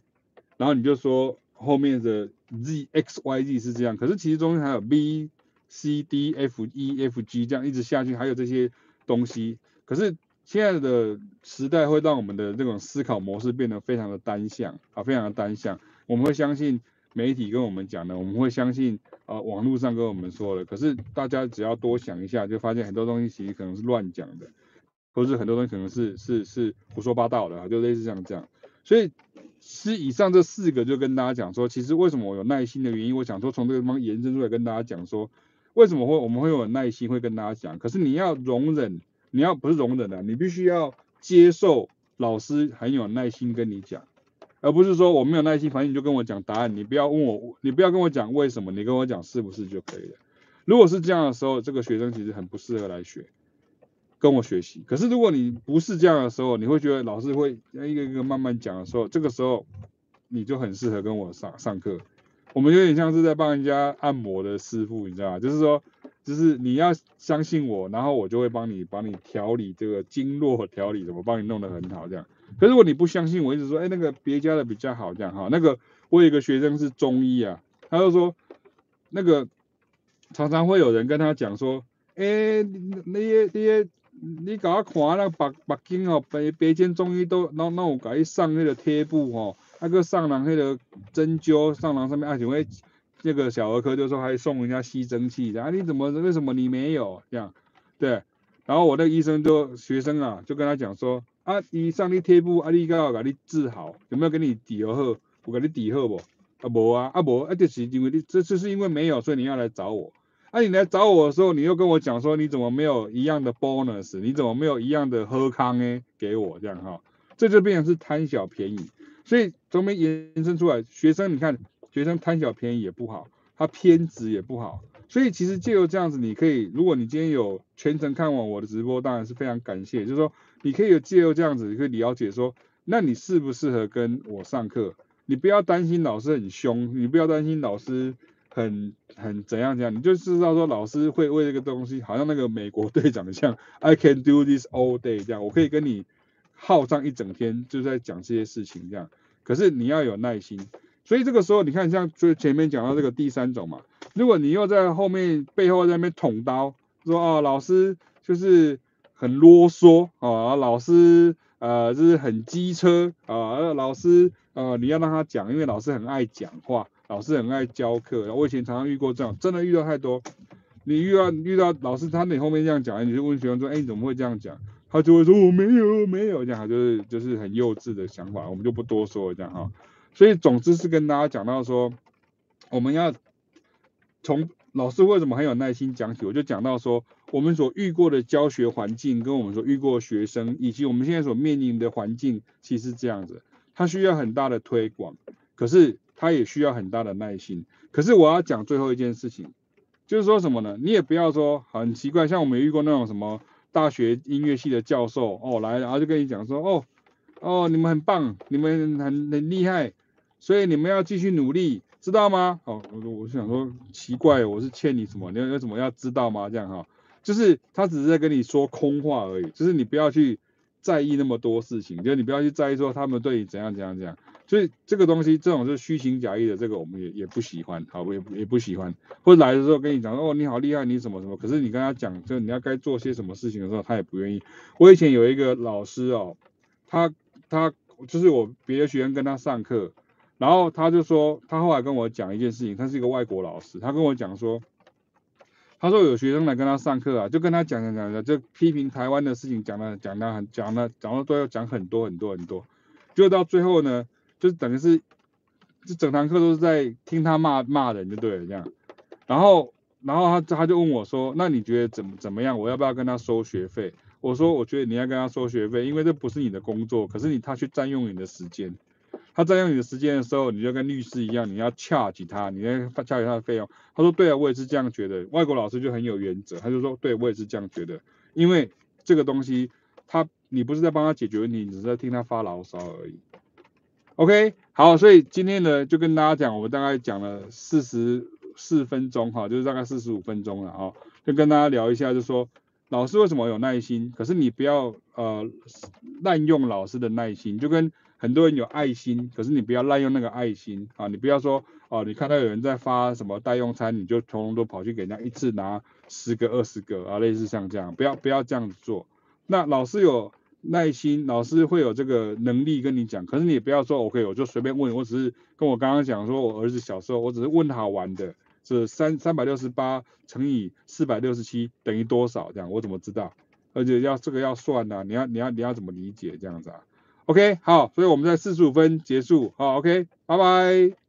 [0.57, 5.30] 然后你就说后面的 Z X Y Z 是这样，可是其实中间还有 B
[5.70, 8.70] C D F E F G 这样一直下去，还有这些
[9.07, 9.57] 东西。
[9.86, 15.80] 可是现在的时代会让我们的这种思考模式变得非常的单向啊，非常的单向。
[16.07, 16.82] 我们会相信
[17.14, 20.66] 媒体跟我们讲的，我们会相信啊网络上跟我们说的。
[20.66, 24.47] 可是大家只要多想一下，就发现很多东西其实可能是乱讲的，
[25.14, 28.47] 或是很多东西可能是是是胡说八道的，就类似像这样。
[28.84, 29.12] 所以。
[29.64, 35.30] 是以上这四个就跟大家讲说，其实为什么我有耐心的原因，我想说从这个地方延伸出来跟大家讲说，
[35.76, 44.01] 为什么会我们会有耐心会跟大家讲，可是你要容忍，你要不是容忍的，你必须要接受老师很有耐心跟你讲，
[44.62, 50.16] 而不是说我没有耐心，反正你就跟我讲答案，你不要问我，你不要跟我讲为什么，你跟我讲是不是就可以了。
[50.64, 53.26] 如果是这样的时候，这个学生其实很不适合来学。
[54.20, 59.66] 跟我学习，可是如果你不是这样的时候，你会觉得老师会一个一个慢慢讲的时候，这个时候
[60.28, 61.97] 你就很适合跟我上上课。
[62.53, 65.39] 我们有点像是在帮人家按摩的师傅，你知道吗？
[65.39, 65.82] 就是说，
[66.24, 72.24] 就是你要相信我，然后我就会帮你帮你调理这个经络调理，怎么帮你弄得很好这样。
[72.60, 75.47] 可是如果你不相信我，一直说，哎，那个别家的比较好这样哈。
[75.52, 75.78] 那个
[76.10, 78.36] 我有一个学生是中医啊，他就说，
[79.10, 79.47] 那个
[80.34, 81.84] 常常会有人跟他讲说，
[82.16, 82.64] 哎，
[83.06, 83.88] 那些那些。
[84.24, 90.78] 你搞我看那个北北京哦，北北京中医都那那我给你上那个贴布哦，那个上人那个
[91.12, 92.68] 针灸上人上面啊，因为
[93.24, 97.52] 那个小儿科就说还送人家吸蒸气的啊，你怎么为什么你没有这样？
[97.97, 98.22] 对，
[98.68, 104.94] 然后我那个医生就学生啊就跟他讲说啊，你上你贴布啊，你刚好给你治好，有没有给你抵好？
[105.46, 106.18] 我给你抵好不？
[106.18, 110.14] 啊无啊啊无啊，就是因为你这就是因为没有，所以你要来找我。
[110.52, 114.20] 啊、你来找我的时候，你又跟我讲说，你怎么没有一样的 bonus？
[114.20, 116.02] 你怎么没有一样的喝康呢？
[116.20, 117.02] 给我这样哈，
[117.38, 118.89] 这就变成是贪小便宜。
[119.24, 121.58] 所以从没延伸出来，学生你看，
[121.92, 123.28] 学生贪小便宜也不好，
[123.58, 124.82] 他偏执也不好。
[125.08, 130.06] 所以其实借由这样子，你可以，如果你今天有全程看完我的直播，当然是非常感谢。
[130.06, 134.93] 就是说，你可以有借由这样子，你可以了解说，那你适不适合跟我上课？
[135.26, 138.16] 你不要担心老师很凶，你不要担心老师。
[138.53, 146.03] 很很怎样怎样，你就知道说老师会为这个东西，好像那个美国队长像 I can do this all day 这样，我可以跟你
[146.53, 149.09] 耗上一整天，就在讲这些事情这样。
[149.43, 150.59] 可是你要有耐心，
[151.05, 153.84] 所以这个时候你看，像就前面讲到这个第三种嘛，
[154.16, 158.82] 如果你又在后面背后在那边捅刀，说啊老师就是
[159.22, 166.88] 很啰嗦啊，老师呃就是很机车啊，老师呃你要让他讲，因为老师很爱讲话。
[167.07, 170.24] 老师很爱教课，我以前常常遇过这样，真的遇到太多。
[170.86, 174.57] 你遇到遇到老师，他你后面这样讲，你就问学生说，哎，你怎么会这样讲？
[174.89, 179.69] 他就会说，我没有，没有这样，就是就是很幼稚的想法，我们就不多说这样哈。
[180.15, 181.93] 所以总之是跟大家讲到说，
[182.72, 183.13] 我们要
[184.24, 193.42] 从老师为什么很有耐心讲起，我就讲到说，我们所遇过的教学环境，跟我们所遇过的学生，以及我们现在所面临的环境，其实是这样子，
[193.74, 195.16] 它需要很大的推广，
[195.56, 195.98] 可是。
[196.14, 199.54] 他也需要很大的耐心，可是我要讲最后一件事情，
[200.06, 200.78] 就是说什么呢？
[200.80, 206.86] 你也不要说很奇怪，像我们遇过那种什么大学音乐系的教授哦来，然后就跟你讲说哦
[207.40, 209.94] 哦你们很棒，你们很很厉害，
[210.40, 212.62] 所以你们要继续努力，知道吗？
[212.66, 215.32] 哦，我我想说奇怪，我是欠你什么？
[215.32, 216.52] 你要有什么要知道吗？
[216.52, 216.86] 这样哈，
[217.24, 220.39] 就是他只是在跟你说空话而已，就是你不要去
[220.82, 224.17] 在意那么多事情，就是你不要去在意说他们对你怎样怎样怎样。
[224.47, 228.93] 所以这个东西，这种是虚情假意的，这个我们也也不喜欢，好，我也也不喜欢。
[229.24, 234.43] 或者来的时候跟你讲，哦，你好厉害，你什么什么，可是你跟他讲，就你要该做些什么事情的时候，他也不愿意。
[234.78, 236.36] 我以前有一个老师哦，
[236.86, 237.13] 他
[237.49, 237.72] 他
[238.07, 239.93] 就是我别的学生跟他上课，
[240.38, 244.59] 然后他就说，他后来跟我讲一件事情，他是一个外国老师，他跟我讲说，
[245.82, 252.66] 他说有学生来跟他上课啊，就跟他讲讲讲讲，就批评台湾的事情，讲了讲了很讲了讲了都要讲很多很多很多，
[253.16, 254.08] 就到最后呢。
[254.40, 255.00] 就是等于是，
[255.86, 258.68] 这整堂课都是在听他骂骂人就对了这样，
[259.28, 259.72] 然后
[260.02, 262.60] 然后他他就问我说，那你觉得怎么怎么样？
[262.60, 263.94] 我要不要跟他收学费？
[264.20, 268.74] 我说我觉得你要跟他收学费，因为这不是你的工作，可是你他去占用你的时间，
[269.34, 273.70] 他占用你的时间的时候，你就跟律师一样，你要 charge 他，你要 charge 他的费用。
[273.96, 275.26] 他说对啊，我也是这样觉得。
[275.32, 278.00] 外国老师就很有原则，他就说对，我也是这样觉得，
[278.34, 278.70] 因为
[279.04, 279.70] 这个东西
[280.08, 283.20] 他你不是在帮他解决问题，你只是在听他发牢骚而已。
[284.16, 290.94] OK，好，所以今天呢，就跟大家讲，我大概讲了四十四分钟哈，就是大概四十五分钟了哈，
[291.26, 292.48] 就跟大家聊一下，就说
[292.90, 295.50] 老师为什么有耐心，可是你不要呃
[296.22, 309.07] 滥用老师的耐心，就跟很多人有爱心，可是你不要滥用那个爱心啊，你不要说哦，你看到有人在发什么代用餐，你就通通都跑去给人家一次拿十个二十个啊，类似像这样，不要不要这样子做。
[309.47, 323.34] 那老师有耐心，老师会有这个能力跟你讲，可是你也不要说 OK，我就随便问，我只是跟我刚刚讲说，我儿子小时候，我只是问好玩的，是三三百六十八乘以四百六十七等于多少这样，我怎么知道？
[323.74, 326.84] 而且要这个要算呐、你要你要你要怎么理解这样子啊
[327.32, 331.01] ？OK，好，所以我们在四十五分结束，好，OK，拜拜。